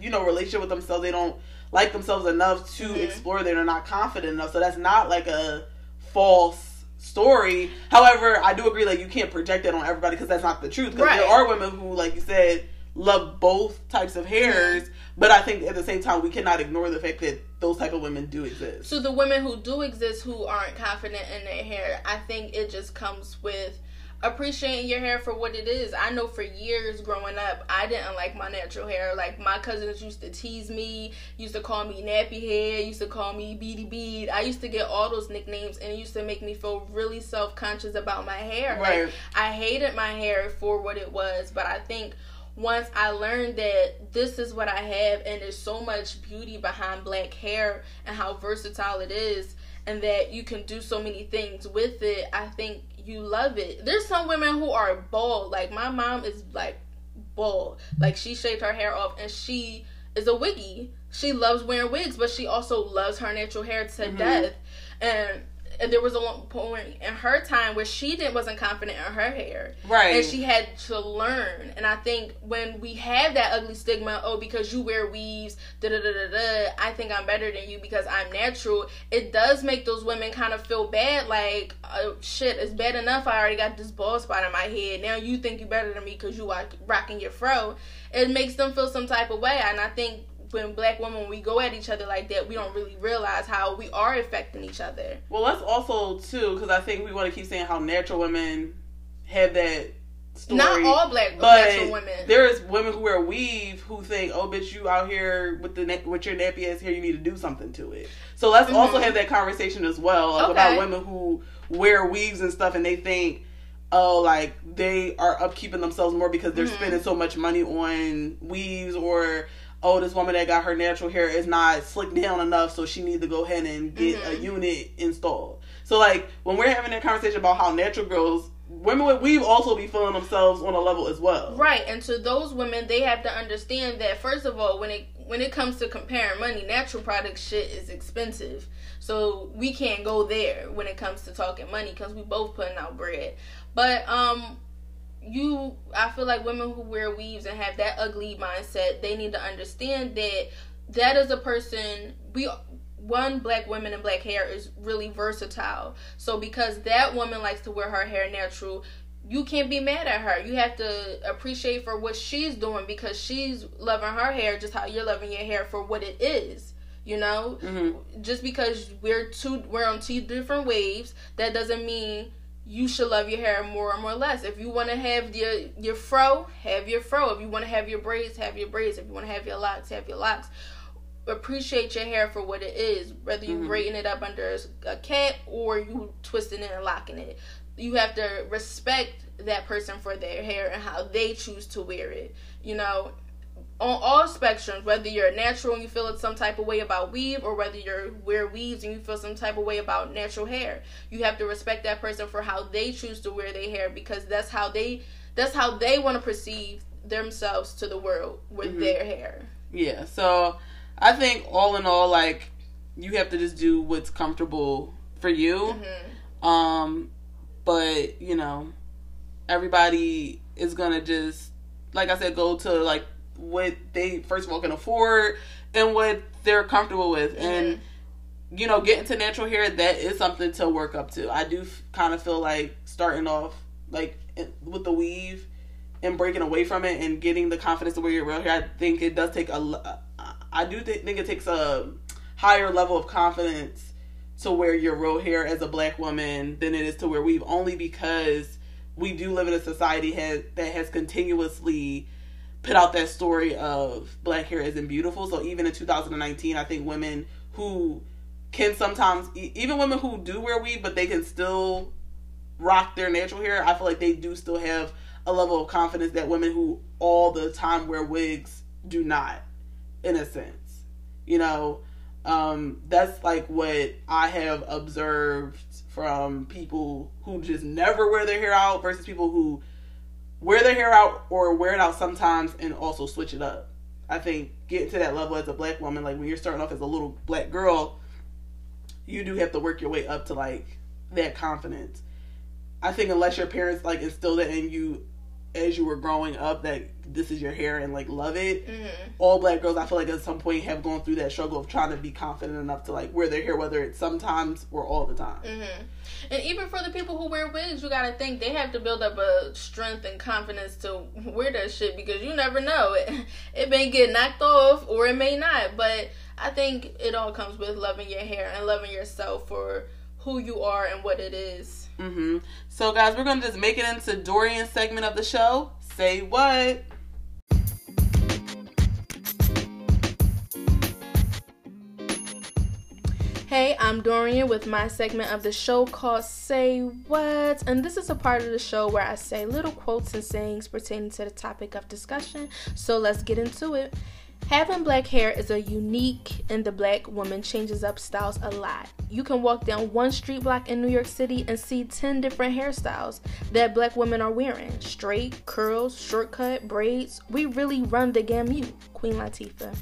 [0.00, 1.02] you know, relationship with themselves.
[1.02, 1.36] They don't
[1.72, 3.00] like themselves enough to mm-hmm.
[3.00, 3.42] explore.
[3.42, 4.52] They're not confident enough.
[4.52, 5.66] So that's not like a
[6.12, 7.70] false story.
[7.90, 10.68] However, I do agree like you can't project that on everybody because that's not the
[10.68, 10.92] truth.
[10.92, 11.20] Because right.
[11.20, 14.84] there are women who, like you said, love both types of hairs.
[14.84, 14.92] Mm-hmm.
[15.16, 17.92] But I think at the same time we cannot ignore the fact that those type
[17.92, 18.88] of women do exist.
[18.88, 22.70] So the women who do exist who aren't confident in their hair, I think it
[22.70, 23.78] just comes with
[24.22, 25.94] appreciating your hair for what it is.
[25.94, 29.14] I know for years growing up, I didn't like my natural hair.
[29.14, 33.06] Like my cousins used to tease me, used to call me nappy head, used to
[33.06, 34.28] call me beady bead.
[34.28, 37.20] I used to get all those nicknames, and it used to make me feel really
[37.20, 38.78] self conscious about my hair.
[38.80, 39.04] Right.
[39.04, 42.14] Like I hated my hair for what it was, but I think
[42.56, 47.04] once I learned that this is what I have, and there's so much beauty behind
[47.04, 49.54] black hair and how versatile it is,
[49.86, 53.84] and that you can do so many things with it, I think you love it.
[53.84, 55.50] There's some women who are bald.
[55.50, 56.78] Like my mom is like
[57.34, 57.80] bald.
[57.98, 59.84] Like she shaved her hair off and she
[60.14, 60.92] is a wiggy.
[61.10, 64.16] She loves wearing wigs, but she also loves her natural hair to mm-hmm.
[64.16, 64.52] death.
[65.00, 65.42] And
[65.80, 69.30] and there was a point in her time where she didn't wasn't confident in her
[69.30, 70.16] hair, right?
[70.16, 71.72] And she had to learn.
[71.76, 75.88] And I think when we have that ugly stigma, oh, because you wear weaves, da
[75.88, 78.86] da da da da, I think I'm better than you because I'm natural.
[79.10, 83.26] It does make those women kind of feel bad, like, oh shit, it's bad enough.
[83.26, 85.00] I already got this bald spot in my head.
[85.02, 87.76] Now you think you're better than me because you are rocking your fro.
[88.12, 91.40] It makes them feel some type of way, and I think when black women we
[91.40, 94.80] go at each other like that, we don't really realize how we are affecting each
[94.80, 95.18] other.
[95.28, 98.74] Well, let's also too, because I think we want to keep saying how natural women
[99.26, 99.92] have that
[100.34, 100.58] story.
[100.58, 102.14] Not all black but natural women.
[102.26, 106.26] There's women who wear weave who think, "Oh, bitch, you out here with the with
[106.26, 106.92] your nappy ass here.
[106.92, 108.76] you need to do something to it." So let's mm-hmm.
[108.76, 110.52] also have that conversation as well like, okay.
[110.52, 113.44] about women who wear weaves and stuff, and they think,
[113.92, 116.74] "Oh, like they are upkeeping themselves more because they're mm-hmm.
[116.74, 119.48] spending so much money on weaves," or
[119.82, 123.02] oh, this woman that got her natural hair is not slicked down enough, so she
[123.02, 124.32] needs to go ahead and get mm-hmm.
[124.32, 125.62] a unit installed.
[125.84, 129.76] So like when we're having that conversation about how natural girls women with weave also
[129.76, 131.56] be feeling themselves on a level as well.
[131.56, 135.08] Right, and to those women, they have to understand that first of all, when it
[135.26, 138.66] when it comes to comparing money, natural product shit is expensive.
[138.98, 142.76] So we can't go there when it comes to talking money because we both putting
[142.76, 143.34] out bread.
[143.74, 144.56] But um,
[145.22, 149.32] you, I feel like women who wear weaves and have that ugly mindset, they need
[149.32, 150.48] to understand that
[150.90, 152.48] that is a person we
[152.96, 155.94] one black women and black hair is really versatile.
[156.16, 158.84] So because that woman likes to wear her hair natural,
[159.26, 160.40] you can't be mad at her.
[160.40, 164.86] You have to appreciate for what she's doing because she's loving her hair just how
[164.86, 166.74] you're loving your hair for what it is.
[167.04, 168.22] You know, mm-hmm.
[168.22, 172.30] just because we're two, we're on two different waves, that doesn't mean
[172.70, 174.44] you should love your hair more or more less.
[174.44, 177.30] If you want to have your your fro, have your fro.
[177.30, 178.96] If you want to have your braids, have your braids.
[178.96, 180.48] If you want to have your locks, have your locks
[181.26, 183.66] appreciate your hair for what it is, whether you mm-hmm.
[183.66, 184.56] braiding it up under
[184.86, 187.38] a cap or you twisting it and locking it.
[187.76, 192.10] You have to respect that person for their hair and how they choose to wear
[192.10, 192.34] it.
[192.62, 193.12] You know,
[193.80, 197.42] on all spectrums, whether you're natural and you feel some type of way about weave,
[197.42, 200.82] or whether you're wear weaves and you feel some type of way about natural hair,
[201.10, 204.26] you have to respect that person for how they choose to wear their hair because
[204.26, 205.02] that's how they
[205.34, 208.80] that's how they want to perceive themselves to the world with mm-hmm.
[208.80, 209.48] their hair.
[209.72, 210.04] Yeah.
[210.04, 210.58] So
[210.98, 212.50] I think all in all, like
[212.96, 215.56] you have to just do what's comfortable for you.
[215.56, 216.46] Mm-hmm.
[216.46, 217.10] Um,
[217.64, 218.74] but you know,
[219.48, 221.52] everybody is gonna just,
[221.94, 223.06] like I said, go to like
[223.40, 225.36] what they first of all can afford
[225.74, 227.44] and what they're comfortable with, mm-hmm.
[227.44, 227.80] and
[228.52, 231.30] you know, getting to natural hair that is something to work up to.
[231.30, 233.54] I do f- kind of feel like starting off
[233.90, 234.18] like
[234.62, 235.46] with the weave
[236.02, 238.52] and breaking away from it and getting the confidence to wear your real hair.
[238.52, 240.00] I think it does take a
[240.52, 241.90] I do th- think it takes a
[242.36, 243.92] higher level of confidence
[244.42, 247.42] to wear your real hair as a black woman than it is to wear weave,
[247.46, 248.58] only because
[248.96, 252.08] we do live in a society has, that has continuously
[252.62, 255.26] put out that story of black hair isn't beautiful.
[255.26, 258.02] So even in 2019, I think women who
[258.52, 261.92] can sometimes, even women who do wear weave, but they can still
[262.58, 264.92] rock their natural hair, I feel like they do still have
[265.26, 269.42] a level of confidence that women who all the time wear wigs do not
[270.02, 270.84] in a sense.
[271.26, 271.80] You know,
[272.24, 278.52] um, that's like what I have observed from people who just never wear their hair
[278.52, 279.62] out versus people who
[280.40, 283.70] wear their hair out or wear it out sometimes and also switch it up.
[284.08, 286.72] I think getting to that level as a black woman, like when you're starting off
[286.72, 288.00] as a little black girl,
[289.06, 290.78] you do have to work your way up to like
[291.12, 292.02] that confidence.
[292.82, 295.06] I think unless your parents like instill that in you
[295.54, 298.66] as you were growing up that this is your hair and like love it.
[298.66, 299.12] Mm-hmm.
[299.18, 301.66] All black girls, I feel like at some point have gone through that struggle of
[301.66, 305.06] trying to be confident enough to like wear their hair, whether it's sometimes or all
[305.06, 305.40] the time.
[305.42, 305.82] Mm-hmm.
[306.30, 309.02] And even for the people who wear wigs, you gotta think they have to build
[309.02, 313.10] up a strength and confidence to wear that shit because you never know it.
[313.54, 317.58] It may get knocked off or it may not, but I think it all comes
[317.58, 319.84] with loving your hair and loving yourself for
[320.18, 321.88] who you are and what it is.
[321.98, 322.38] Mm-hmm.
[322.68, 325.72] So, guys, we're gonna just make it into Dorian's segment of the show.
[325.80, 326.84] Say what?
[333.90, 337.64] I'm Dorian with my segment of the show called Say What.
[337.66, 340.68] And this is a part of the show where I say little quotes and sayings
[340.68, 342.48] pertaining to the topic of discussion.
[342.76, 343.92] So let's get into it.
[344.48, 348.86] Having black hair is a unique and the black woman changes up styles a lot.
[349.08, 352.56] You can walk down one street block in New York City and see 10 different
[352.56, 353.18] hairstyles
[353.50, 354.70] that black women are wearing.
[354.80, 357.22] Straight, curls, shortcut, braids.
[357.28, 358.72] We really run the gamut.
[358.94, 359.74] Queen Latifah.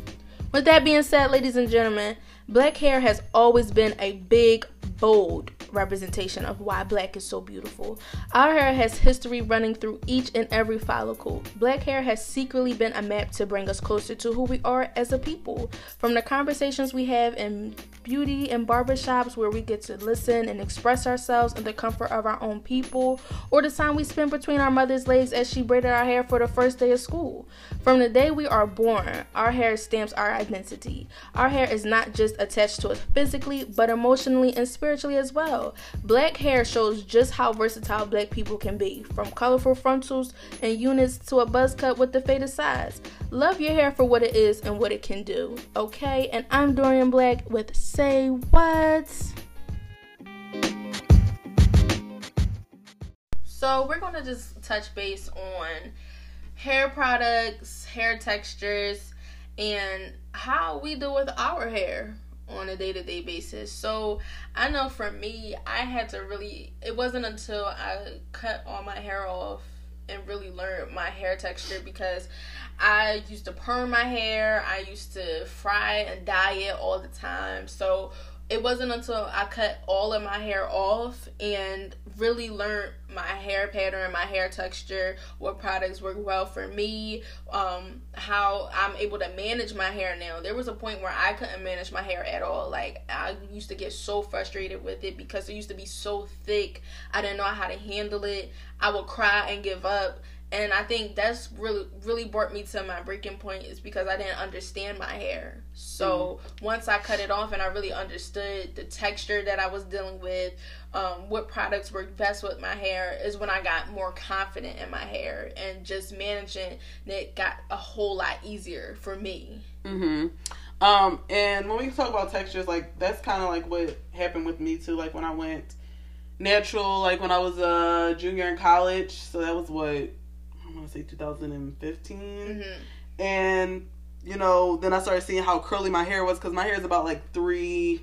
[0.50, 2.16] With that being said, ladies and gentlemen,
[2.48, 4.66] black hair has always been a big,
[4.98, 7.98] bold representation of why black is so beautiful.
[8.32, 11.42] Our hair has history running through each and every follicle.
[11.56, 14.90] Black hair has secretly been a map to bring us closer to who we are
[14.96, 15.70] as a people.
[15.98, 17.74] From the conversations we have in
[18.08, 22.24] beauty and barbershops where we get to listen and express ourselves in the comfort of
[22.24, 25.90] our own people, or the time we spend between our mother's legs as she braided
[25.90, 27.46] our hair for the first day of school.
[27.82, 31.06] From the day we are born, our hair stamps our identity.
[31.34, 35.74] Our hair is not just attached to us physically, but emotionally and spiritually as well.
[36.02, 41.18] Black hair shows just how versatile black people can be, from colorful frontals and units
[41.18, 43.02] to a buzz cut with the faded sides.
[43.30, 46.30] Love your hair for what it is and what it can do, okay?
[46.32, 49.08] And I'm Dorian Black with Say What?
[53.42, 55.90] So, we're to just touch base on
[56.54, 59.12] hair products, hair textures,
[59.58, 62.16] and how we deal with our hair
[62.48, 63.72] on a day to day basis.
[63.72, 64.20] So
[64.54, 69.00] I know for me, I had to really, it wasn't until I cut all my
[69.00, 69.62] hair off
[70.08, 72.28] and really learned my hair texture because
[72.78, 77.08] I used to perm my hair, I used to fry and dye it all the
[77.08, 77.66] time.
[77.66, 78.12] So
[78.48, 83.68] it wasn't until I cut all of my hair off and really learned my hair
[83.68, 89.28] pattern, my hair texture, what products work well for me, um, how I'm able to
[89.36, 90.40] manage my hair now.
[90.40, 92.70] There was a point where I couldn't manage my hair at all.
[92.70, 96.26] Like I used to get so frustrated with it because it used to be so
[96.44, 96.82] thick.
[97.12, 98.50] I didn't know how to handle it.
[98.80, 102.82] I would cry and give up and I think that's really really brought me to
[102.82, 105.62] my breaking point is because I didn't understand my hair.
[105.74, 106.62] So mm.
[106.62, 110.20] once I cut it off and I really understood the texture that I was dealing
[110.20, 110.54] with,
[110.94, 114.90] um, what products work best with my hair, is when I got more confident in
[114.90, 119.60] my hair and just managing it got a whole lot easier for me.
[119.84, 120.30] Mhm.
[120.80, 124.60] Um, and when we talk about textures, like that's kind of like what happened with
[124.60, 124.96] me too.
[124.96, 125.74] Like when I went
[126.38, 129.12] natural, like when I was a junior in college.
[129.12, 130.10] So that was what
[130.68, 132.18] I want to say 2015.
[132.18, 133.22] Mm-hmm.
[133.22, 133.86] And
[134.24, 136.84] you know, then I started seeing how curly my hair was because my hair is
[136.84, 138.02] about like three,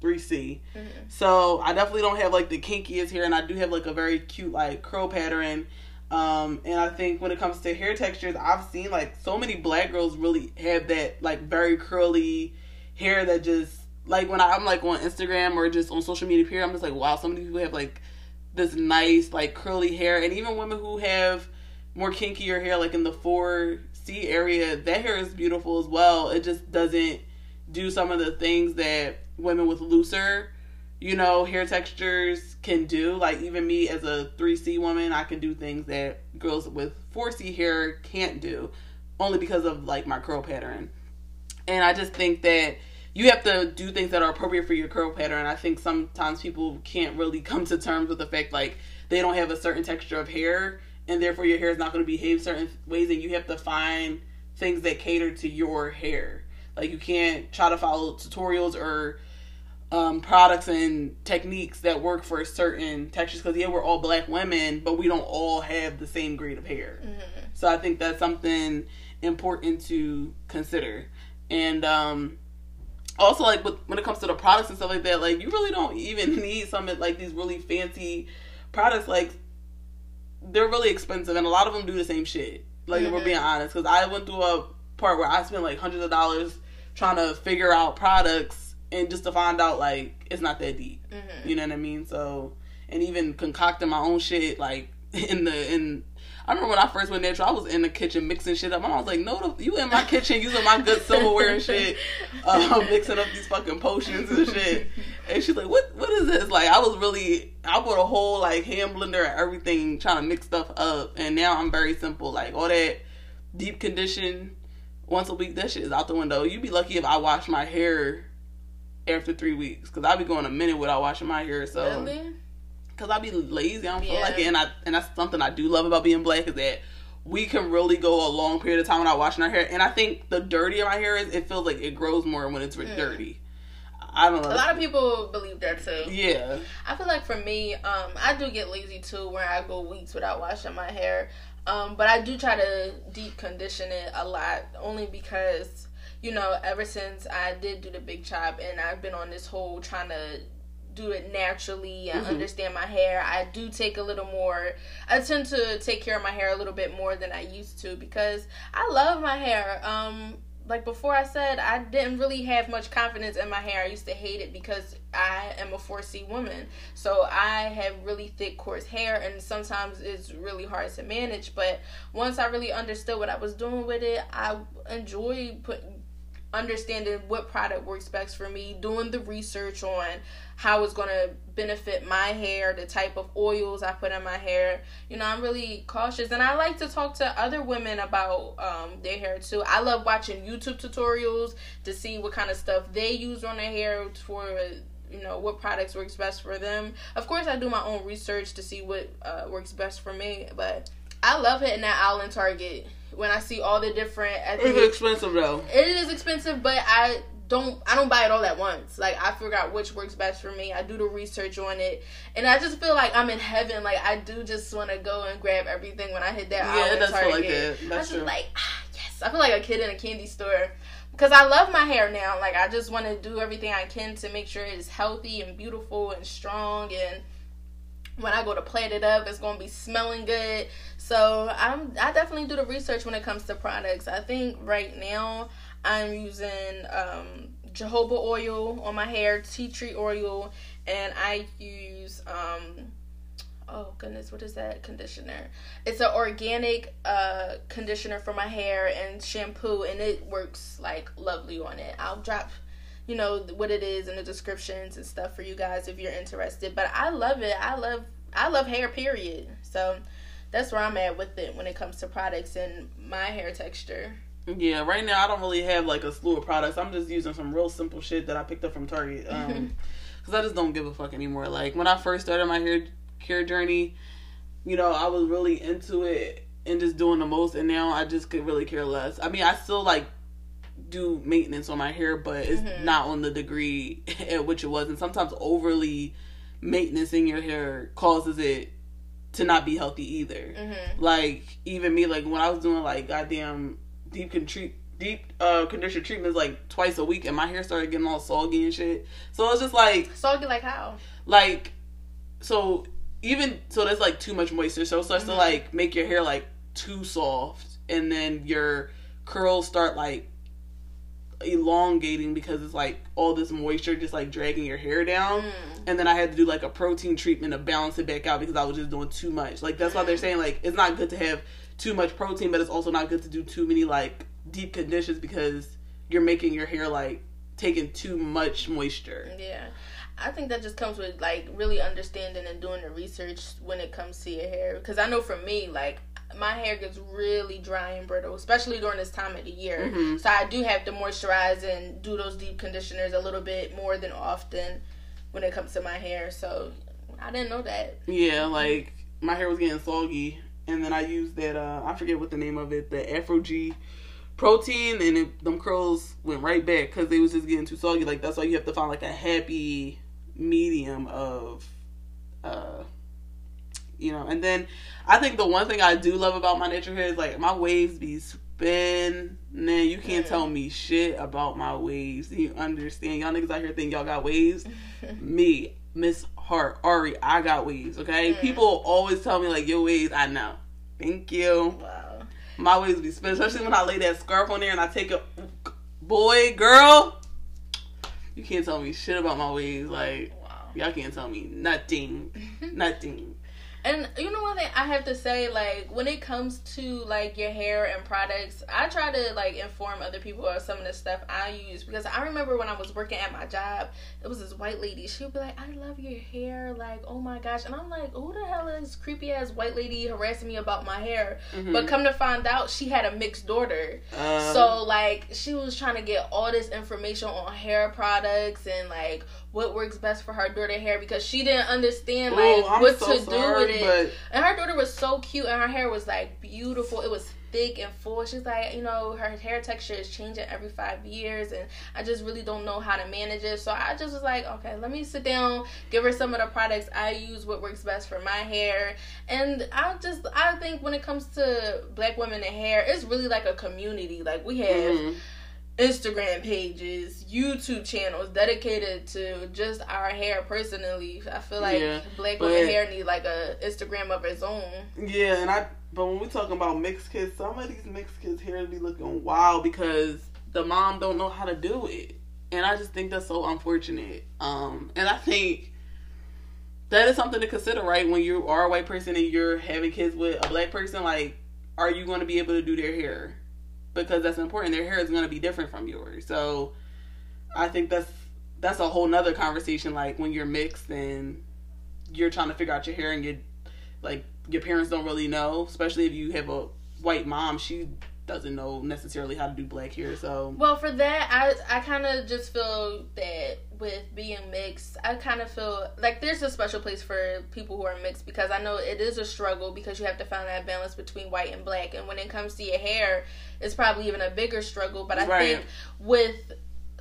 [0.00, 0.62] three C.
[0.74, 0.86] Mm-hmm.
[1.08, 3.92] So I definitely don't have like the kinkiest hair, and I do have like a
[3.92, 5.66] very cute like curl pattern.
[6.10, 9.56] Um, and I think when it comes to hair textures, I've seen like so many
[9.56, 12.54] black girls really have that like very curly
[12.94, 16.62] hair that just like when I'm like on Instagram or just on social media here,
[16.62, 18.00] I'm just like, wow, so many people have like
[18.54, 21.48] this nice like curly hair, and even women who have
[21.94, 26.30] more kinkier hair, like in the 4C area, that hair is beautiful as well.
[26.30, 27.20] It just doesn't
[27.70, 30.50] do some of the things that women with looser,
[31.00, 33.14] you know, hair textures can do.
[33.14, 37.54] Like even me as a 3C woman, I can do things that girls with 4C
[37.56, 38.70] hair can't do
[39.18, 40.90] only because of like my curl pattern.
[41.66, 42.76] And I just think that
[43.14, 45.46] you have to do things that are appropriate for your curl pattern.
[45.46, 49.34] I think sometimes people can't really come to terms with the fact like they don't
[49.34, 52.42] have a certain texture of hair and therefore your hair is not going to behave
[52.42, 54.20] certain ways and you have to find
[54.56, 56.44] things that cater to your hair.
[56.76, 59.20] Like you can't try to follow tutorials or
[59.92, 64.80] um, products and techniques that work for certain textures because yeah we're all black women
[64.84, 67.00] but we don't all have the same grade of hair.
[67.02, 67.20] Mm-hmm.
[67.54, 68.86] so i think that's something
[69.22, 71.06] important to consider.
[71.50, 72.38] And um,
[73.18, 75.50] also like with, when it comes to the products and stuff like that like you
[75.50, 78.28] really don't even need some like these really fancy
[78.72, 79.08] products.
[79.08, 79.32] Like
[80.42, 82.64] they're really expensive, and a lot of them do the same shit.
[82.86, 83.12] Like mm-hmm.
[83.12, 86.10] we're being honest, because I went through a part where I spent like hundreds of
[86.10, 86.56] dollars
[86.94, 91.06] trying to figure out products, and just to find out like it's not that deep.
[91.10, 91.48] Mm-hmm.
[91.48, 92.06] You know what I mean?
[92.06, 92.56] So,
[92.88, 96.04] and even concocting my own shit like in the in
[96.50, 98.82] I remember when I first went natural, I was in the kitchen mixing shit up.
[98.82, 101.96] My mom was like, "No, you in my kitchen using my good silverware and shit,
[102.44, 104.88] uh, mixing up these fucking potions and shit."
[105.28, 105.94] And she's like, "What?
[105.94, 109.38] What is this?" Like, I was really, I bought a whole like hand blender and
[109.38, 111.12] everything, trying to mix stuff up.
[111.14, 112.32] And now I'm very simple.
[112.32, 112.96] Like all that
[113.56, 114.56] deep condition
[115.06, 116.42] once a week, that shit is out the window.
[116.42, 118.26] You'd be lucky if I wash my hair
[119.06, 121.64] after three weeks, because I'd be going a minute without washing my hair.
[121.68, 122.00] So.
[122.00, 122.32] Really?
[123.00, 123.88] Because I be lazy.
[123.88, 124.20] I don't feel yeah.
[124.20, 126.80] like it, and I and that's something I do love about being black is that
[127.24, 129.66] we can really go a long period of time without washing our hair.
[129.70, 132.62] And I think the dirtier my hair is, it feels like it grows more when
[132.62, 132.96] it's mm.
[132.96, 133.40] dirty.
[134.12, 134.48] I don't know.
[134.48, 136.10] A lot of people believe that too.
[136.10, 136.58] Yeah.
[136.86, 140.14] I feel like for me, um, I do get lazy too, where I go weeks
[140.14, 141.30] without washing my hair.
[141.66, 145.86] Um, but I do try to deep condition it a lot, only because
[146.22, 149.46] you know, ever since I did do the big chop and I've been on this
[149.46, 150.40] whole trying to
[151.00, 152.34] do it naturally and mm-hmm.
[152.34, 153.22] understand my hair.
[153.24, 154.72] I do take a little more.
[155.08, 157.78] I tend to take care of my hair a little bit more than I used
[157.80, 159.80] to because I love my hair.
[159.84, 160.38] Um,
[160.70, 163.82] like before I said, I didn't really have much confidence in my hair.
[163.82, 166.68] I used to hate it because I am a 4C woman.
[166.94, 171.56] So I have really thick, coarse hair, and sometimes it's really hard to manage.
[171.56, 171.80] But
[172.12, 174.58] once I really understood what I was doing with it, I
[174.88, 175.99] enjoy putting
[176.52, 180.06] understanding what product works best for me, doing the research on
[180.56, 184.36] how it's going to benefit my hair, the type of oils I put in my
[184.36, 184.82] hair.
[185.08, 188.90] You know, I'm really cautious and I like to talk to other women about um,
[189.02, 189.62] their hair too.
[189.66, 193.70] I love watching YouTube tutorials to see what kind of stuff they use on their
[193.70, 194.46] hair for
[195.10, 196.94] you know what products works best for them.
[197.16, 200.48] Of course, I do my own research to see what uh, works best for me,
[200.56, 200.90] but
[201.22, 204.36] I love hitting that in Target when I see all the different.
[204.46, 205.62] It's expensive though.
[205.72, 208.98] It is expensive, but I don't I don't buy it all at once.
[208.98, 210.72] Like I figure out which works best for me.
[210.72, 212.04] I do the research on it,
[212.36, 213.82] and I just feel like I'm in heaven.
[213.82, 216.76] Like I do just want to go and grab everything when I hit that.
[216.76, 217.78] Yeah, it does feel like that.
[217.88, 218.24] That's I true.
[218.24, 220.70] Like ah, yes, I feel like a kid in a candy store
[221.12, 222.38] because I love my hair now.
[222.40, 225.42] Like I just want to do everything I can to make sure it is healthy
[225.42, 227.22] and beautiful and strong and
[228.20, 230.66] when I go to plait it up, it's gonna be smelling good.
[231.10, 234.06] So I'm I definitely do the research when it comes to products.
[234.06, 235.48] I think right now
[235.84, 240.52] I'm using um, jojoba oil on my hair, tea tree oil,
[240.86, 242.92] and I use um,
[243.68, 245.50] oh goodness, what is that conditioner?
[245.84, 251.58] It's an organic uh, conditioner for my hair and shampoo, and it works like lovely
[251.58, 251.96] on it.
[251.98, 252.52] I'll drop
[253.08, 256.12] you know what it is in the descriptions and stuff for you guys if you're
[256.12, 256.76] interested.
[256.76, 257.56] But I love it.
[257.60, 258.86] I love I love hair.
[258.90, 259.48] Period.
[259.62, 259.96] So
[260.50, 264.14] that's where I'm at with it when it comes to products and my hair texture.
[264.46, 266.78] Yeah, right now I don't really have like a slew of products.
[266.78, 269.26] I'm just using some real simple shit that I picked up from Target.
[269.28, 269.76] Um,
[270.18, 271.48] because I just don't give a fuck anymore.
[271.48, 272.84] Like when I first started my hair
[273.18, 273.94] care journey,
[274.64, 278.04] you know, I was really into it and just doing the most, and now I
[278.04, 279.18] just could really care less.
[279.22, 280.06] I mean, I still like
[280.88, 282.84] do maintenance on my hair, but it's mm-hmm.
[282.84, 284.88] not on the degree at which it was.
[284.88, 286.14] And sometimes overly
[286.60, 288.72] maintenance in your hair causes it
[289.32, 290.54] to not be healthy either.
[290.56, 291.02] Mm-hmm.
[291.02, 293.78] Like even me, like when I was doing like goddamn
[294.10, 298.06] deep con- deep uh conditioner treatments like twice a week, and my hair started getting
[298.06, 299.06] all soggy and shit.
[299.32, 300.96] So it's just like soggy, like how?
[301.26, 301.72] Like
[302.40, 302.86] so
[303.22, 305.32] even so, there's like too much moisture, so it starts mm-hmm.
[305.32, 308.90] to like make your hair like too soft, and then your
[309.26, 310.29] curls start like
[311.42, 315.42] elongating because it's like all this moisture just like dragging your hair down.
[315.42, 315.52] Mm.
[315.86, 318.40] And then I had to do like a protein treatment to balance it back out
[318.40, 319.62] because I was just doing too much.
[319.62, 319.96] Like that's mm.
[319.96, 321.42] why they're saying like it's not good to have
[321.78, 325.18] too much protein, but it's also not good to do too many like deep conditions
[325.18, 325.76] because
[326.08, 327.22] you're making your hair like
[327.56, 329.30] taking too much moisture.
[329.38, 329.66] Yeah.
[330.22, 333.92] I think that just comes with like really understanding and doing the research when it
[333.92, 334.74] comes to your hair.
[334.78, 335.98] Because I know for me, like
[336.38, 339.90] my hair gets really dry and brittle, especially during this time of the year.
[339.92, 340.18] Mm-hmm.
[340.18, 343.98] So I do have to moisturize and do those deep conditioners a little bit more
[343.98, 344.80] than often
[345.32, 346.30] when it comes to my hair.
[346.30, 346.72] So
[347.20, 347.98] I didn't know that.
[348.06, 351.56] Yeah, like my hair was getting soggy, and then I used that.
[351.56, 353.74] uh I forget what the name of it, the ApHogee
[354.36, 358.04] protein, and it, them curls went right back because they was just getting too soggy.
[358.04, 359.98] Like that's why you have to find like a happy
[360.40, 361.66] medium of.
[362.42, 362.84] uh
[364.00, 364.26] you know.
[364.26, 364.66] And then
[365.06, 367.54] I think the one thing I do love about my natural hair is like my
[367.54, 369.38] waves be spinning.
[369.52, 372.32] You can't tell me shit about my waves.
[372.32, 373.20] You understand?
[373.20, 374.64] Y'all niggas out here think y'all got waves.
[375.20, 377.98] me, Miss Hart, Ari, I got waves.
[377.98, 378.40] Okay, mm.
[378.40, 380.12] people always tell me like your waves.
[380.14, 380.54] I know.
[380.98, 381.78] Thank you.
[381.80, 382.22] Wow.
[382.58, 385.10] My waves be spinning, especially when I lay that scarf on there and I take
[385.10, 385.22] a
[386.02, 387.19] boy, girl.
[388.40, 389.86] You can't tell me shit about my ways.
[389.86, 390.70] Like, wow.
[390.74, 392.32] y'all can't tell me nothing.
[392.72, 393.29] nothing.
[393.84, 397.38] And you know one thing I have to say, like when it comes to like
[397.38, 400.92] your hair and products, I try to like inform other people of some of the
[400.92, 403.88] stuff I use because I remember when I was working at my job,
[404.22, 405.06] it was this white lady.
[405.06, 408.12] She would be like, "I love your hair," like, "Oh my gosh," and I'm like,
[408.12, 411.72] "Who the hell is creepy ass white lady harassing me about my hair?" Mm-hmm.
[411.72, 415.76] But come to find out, she had a mixed daughter, um, so like she was
[415.76, 420.32] trying to get all this information on hair products and like what works best for
[420.32, 424.12] her daughter hair because she didn't understand like Ooh, what to do with it.
[424.30, 424.36] But...
[424.36, 427.00] And her daughter was so cute and her hair was like beautiful.
[427.00, 428.24] It was thick and full.
[428.24, 432.24] She's like, you know, her hair texture is changing every five years, and I just
[432.24, 433.60] really don't know how to manage it.
[433.60, 436.46] So I just was like, okay, let me sit down, give her some of the
[436.46, 438.96] products I use, what works best for my hair,
[439.28, 443.28] and I just I think when it comes to black women and hair, it's really
[443.28, 444.22] like a community.
[444.22, 444.68] Like we have.
[444.68, 445.18] Mm-hmm
[445.80, 451.22] Instagram pages, YouTube channels dedicated to just our hair personally.
[451.32, 454.62] I feel like yeah, black women hair need like a Instagram of its own.
[454.98, 458.42] Yeah, and I but when we talking about mixed kids, some of these mixed kids
[458.42, 460.20] hair be looking wild because
[460.52, 462.16] the mom don't know how to do it.
[462.52, 464.24] And I just think that's so unfortunate.
[464.38, 465.72] Um and I think
[466.90, 468.08] that is something to consider, right?
[468.08, 471.36] When you are a white person and you're having kids with a black person, like,
[471.78, 473.39] are you going to be able to do their hair?
[473.94, 474.74] Because that's important.
[474.74, 476.26] Their hair is going to be different from yours.
[476.26, 476.72] So
[477.54, 478.10] I think that's
[478.60, 479.94] that's a whole nother conversation.
[479.94, 481.42] Like when you're mixed and
[482.12, 483.38] you're trying to figure out your hair and you
[484.02, 486.68] like your parents don't really know, especially if you have a
[487.02, 487.58] white mom.
[487.58, 487.88] She
[488.26, 490.14] doesn't know necessarily how to do black hair.
[490.14, 495.14] So well, for that, I I kind of just feel that with being mixed, I
[495.16, 498.62] kind of feel like there's a special place for people who are mixed because I
[498.62, 501.64] know it is a struggle because you have to find that balance between white and
[501.64, 503.24] black, and when it comes to your hair,
[503.60, 505.04] it's probably even a bigger struggle.
[505.04, 505.56] But I right.
[505.56, 505.66] think
[505.98, 506.52] with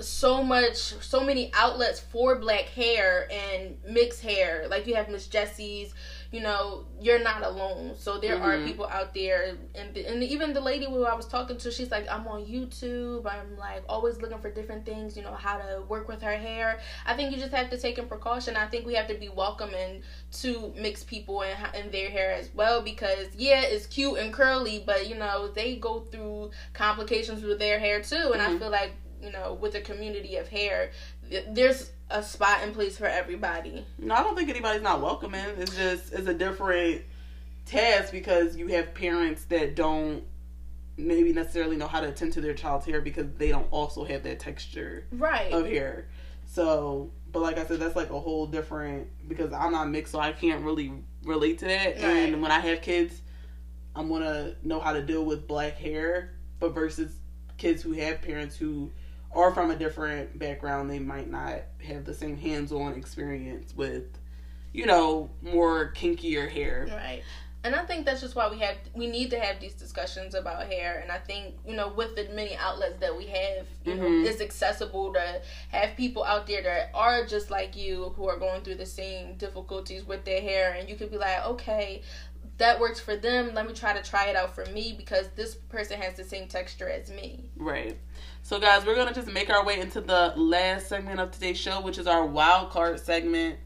[0.02, 5.28] so much so many outlets for black hair and mixed hair like you have miss
[5.28, 5.94] jessie's
[6.32, 7.94] you know you're not alone.
[7.98, 8.64] So there mm-hmm.
[8.64, 11.92] are people out there and, and even the lady who i was talking to she's
[11.92, 13.26] like i'm on youtube.
[13.26, 16.80] I'm like always looking for different things you know how to work with her hair.
[17.06, 18.56] I think you just have to take in precaution.
[18.56, 20.04] I think we have to be welcoming
[20.42, 24.84] to mixed people and, and their hair as well because yeah it's cute and curly
[24.86, 28.32] but you know they go through complications with their hair too.
[28.34, 28.56] And mm-hmm.
[28.56, 30.92] i feel like you know, with a community of hair,
[31.50, 33.86] there's a spot in place for everybody.
[33.98, 35.46] No, I don't think anybody's not welcoming.
[35.58, 37.04] It's just it's a different
[37.66, 40.24] task because you have parents that don't
[40.98, 44.24] maybe necessarily know how to attend to their child's hair because they don't also have
[44.24, 46.08] that texture right of hair.
[46.46, 50.20] So, but like I said, that's like a whole different because I'm not mixed, so
[50.20, 50.92] I can't really
[51.24, 51.96] relate to that.
[51.96, 52.04] Right.
[52.04, 53.22] And when I have kids,
[53.96, 57.20] I'm gonna know how to deal with black hair, but versus
[57.58, 58.92] kids who have parents who
[59.32, 64.06] are from a different background, they might not have the same hands-on experience with,
[64.74, 66.88] you know, more kinkier hair.
[66.90, 67.24] Right.
[67.64, 70.68] And I think that's just why we have we need to have these discussions about
[70.68, 71.00] hair.
[71.02, 74.02] And I think you know with the many outlets that we have, you mm-hmm.
[74.02, 78.38] know, it's accessible to have people out there that are just like you who are
[78.38, 82.02] going through the same difficulties with their hair, and you could be like, okay,
[82.60, 83.54] that works for them.
[83.54, 86.48] Let me try to try it out for me because this person has the same
[86.48, 87.50] texture as me.
[87.56, 87.98] Right.
[88.44, 91.58] So, guys, we're going to just make our way into the last segment of today's
[91.58, 93.58] show, which is our wild card segment.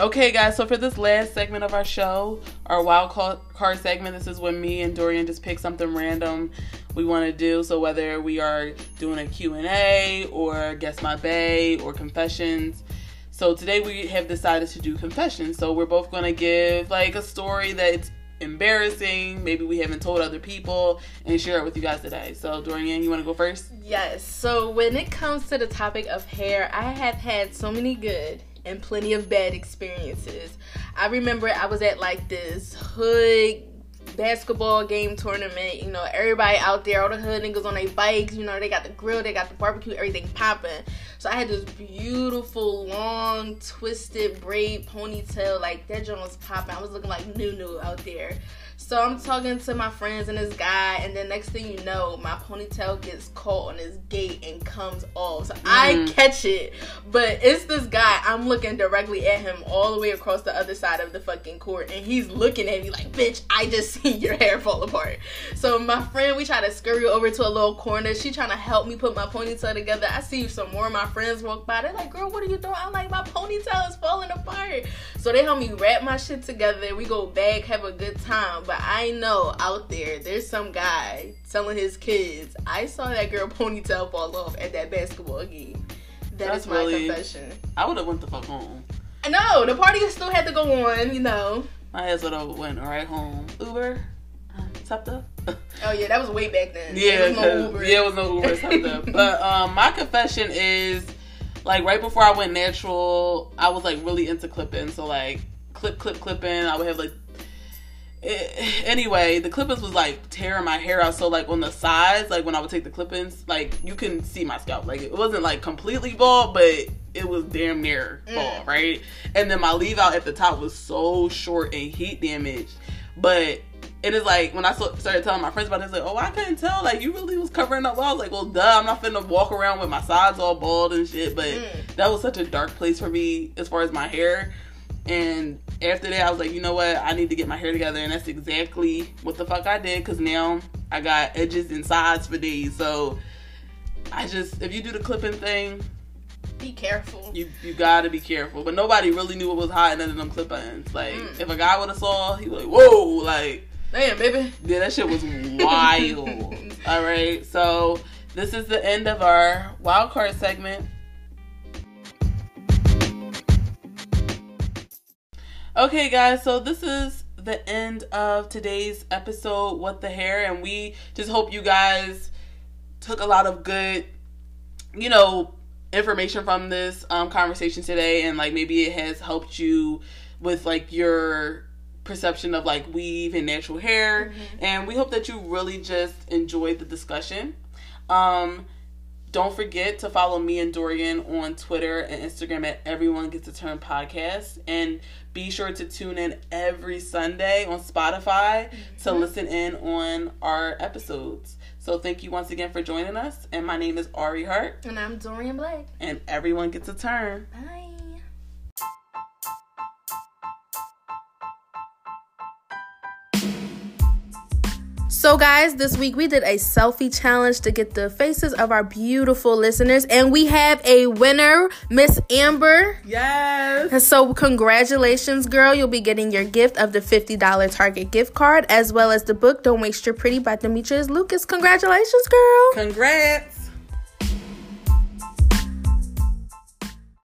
[0.00, 4.26] Okay, guys, so for this last segment of our show, our wild card segment, this
[4.26, 6.50] is when me and Dorian just pick something random
[6.94, 7.62] we want to do.
[7.62, 12.82] So whether we are doing a Q&A or guess my bay or confessions.
[13.30, 15.56] So today we have decided to do confessions.
[15.56, 18.10] So we're both going to give like a story that's
[18.40, 22.34] embarrassing, maybe we haven't told other people, and share it with you guys today.
[22.34, 23.66] So, Dorian, you want to go first?
[23.82, 24.24] Yes.
[24.24, 28.42] So, when it comes to the topic of hair, I have had so many good
[28.64, 30.56] and plenty of bad experiences.
[30.96, 33.62] I remember I was at like this hood
[34.16, 35.82] basketball game tournament.
[35.82, 38.34] You know, everybody out there, all the hood niggas on their bikes.
[38.34, 40.82] You know, they got the grill, they got the barbecue, everything popping.
[41.18, 45.60] So I had this beautiful, long, twisted braid ponytail.
[45.60, 46.74] Like that joint was popping.
[46.74, 48.38] I was looking like Nunu out there.
[48.80, 52.16] So I'm talking to my friends and this guy, and then next thing you know,
[52.16, 55.46] my ponytail gets caught on his gate and comes off.
[55.46, 55.60] So mm.
[55.64, 56.72] I catch it,
[57.12, 58.20] but it's this guy.
[58.24, 61.60] I'm looking directly at him all the way across the other side of the fucking
[61.60, 65.18] court, and he's looking at me like, "Bitch, I just seen your hair fall apart."
[65.54, 68.12] So my friend, we try to scurry over to a little corner.
[68.14, 70.08] She trying to help me put my ponytail together.
[70.10, 71.82] I see some more of my friends walk by.
[71.82, 74.86] They're like, "Girl, what are you doing?" I'm like, "My ponytail is falling apart."
[75.18, 76.96] So they help me wrap my shit together.
[76.96, 81.32] We go back, have a good time, but I know out there there's some guy
[81.50, 85.84] telling his kids, I saw that girl ponytail fall off at that basketball game.
[86.36, 87.50] That That's is my really, confession.
[87.76, 88.84] I would have went the fuck home.
[89.28, 91.64] No, the party still had to go on, you know.
[91.92, 93.44] My ass would have went right home.
[93.58, 93.98] Uber,
[94.84, 95.24] SEPTA.
[95.48, 96.96] oh yeah, that was way back then.
[96.96, 97.84] Yeah, was no Uber.
[97.84, 99.02] yeah, it was no Uber SEPTA.
[99.12, 101.04] but um, my confession is
[101.64, 104.90] like right before I went natural, I was like really into clipping.
[104.90, 105.40] So like
[105.72, 106.66] clip, clip, clipping.
[106.66, 107.12] I would have like
[108.22, 111.14] it, anyway, the clippings was like tearing my hair out.
[111.14, 114.22] So like on the sides, like when I would take the clippings, like you can
[114.22, 114.86] see my scalp.
[114.86, 118.34] Like it wasn't like completely bald, but it was damn near mm.
[118.34, 119.00] bald, right?
[119.34, 122.74] And then my leave out at the top was so short and heat damaged.
[123.16, 123.62] But
[124.02, 126.56] it is like when I started telling my friends about this, like, oh, I couldn't
[126.56, 126.82] tell.
[126.84, 127.96] Like, you really was covering up.
[127.96, 130.54] Well, I was like, well, duh, I'm not finna walk around with my sides all
[130.54, 131.34] bald and shit.
[131.34, 131.96] But mm.
[131.96, 134.52] that was such a dark place for me as far as my hair.
[135.06, 136.96] And after that, I was like, you know what?
[136.96, 137.98] I need to get my hair together.
[137.98, 140.60] And that's exactly what the fuck I did because now
[140.92, 142.76] I got edges and sides for these.
[142.76, 143.18] So
[144.12, 145.82] I just, if you do the clipping thing,
[146.58, 147.30] be careful.
[147.34, 148.62] You you gotta be careful.
[148.62, 150.92] But nobody really knew what was hiding under them clip ins.
[150.94, 151.40] Like, mm.
[151.40, 153.66] if a guy would have saw, he was like, whoa, like.
[153.92, 154.52] Damn, baby.
[154.64, 156.28] Yeah, that shit was wild.
[156.86, 157.98] All right, so
[158.34, 160.86] this is the end of our wild card segment.
[165.80, 170.94] Okay, guys, so this is the end of today's episode, What the Hair, and we
[171.14, 172.30] just hope you guys
[173.00, 174.04] took a lot of good,
[174.94, 175.54] you know,
[175.90, 180.02] information from this um, conversation today, and like maybe it has helped you
[180.38, 181.64] with like your
[182.04, 184.26] perception of like weave and natural hair.
[184.26, 184.62] Mm-hmm.
[184.62, 187.56] And we hope that you really just enjoyed the discussion.
[188.10, 188.66] Um,
[189.32, 193.52] don't forget to follow me and Dorian on Twitter and Instagram at Everyone Gets a
[193.52, 194.58] Turn Podcast.
[194.66, 195.00] And
[195.32, 199.02] be sure to tune in every Sunday on Spotify mm-hmm.
[199.02, 201.56] to listen in on our episodes.
[201.78, 203.46] So thank you once again for joining us.
[203.52, 204.84] And my name is Ari Hart.
[204.84, 205.86] And I'm Dorian Blake.
[205.98, 207.46] And everyone gets a turn.
[207.52, 207.89] Bye.
[215.10, 218.84] So, guys, this week we did a selfie challenge to get the faces of our
[218.84, 222.96] beautiful listeners, and we have a winner, Miss Amber.
[223.04, 224.06] Yes.
[224.06, 225.74] So, congratulations, girl.
[225.74, 229.34] You'll be getting your gift of the $50 Target gift card, as well as the
[229.34, 231.44] book Don't Waste Your Pretty by Demetrius Lucas.
[231.44, 232.84] Congratulations, girl.
[232.84, 233.59] Congrats.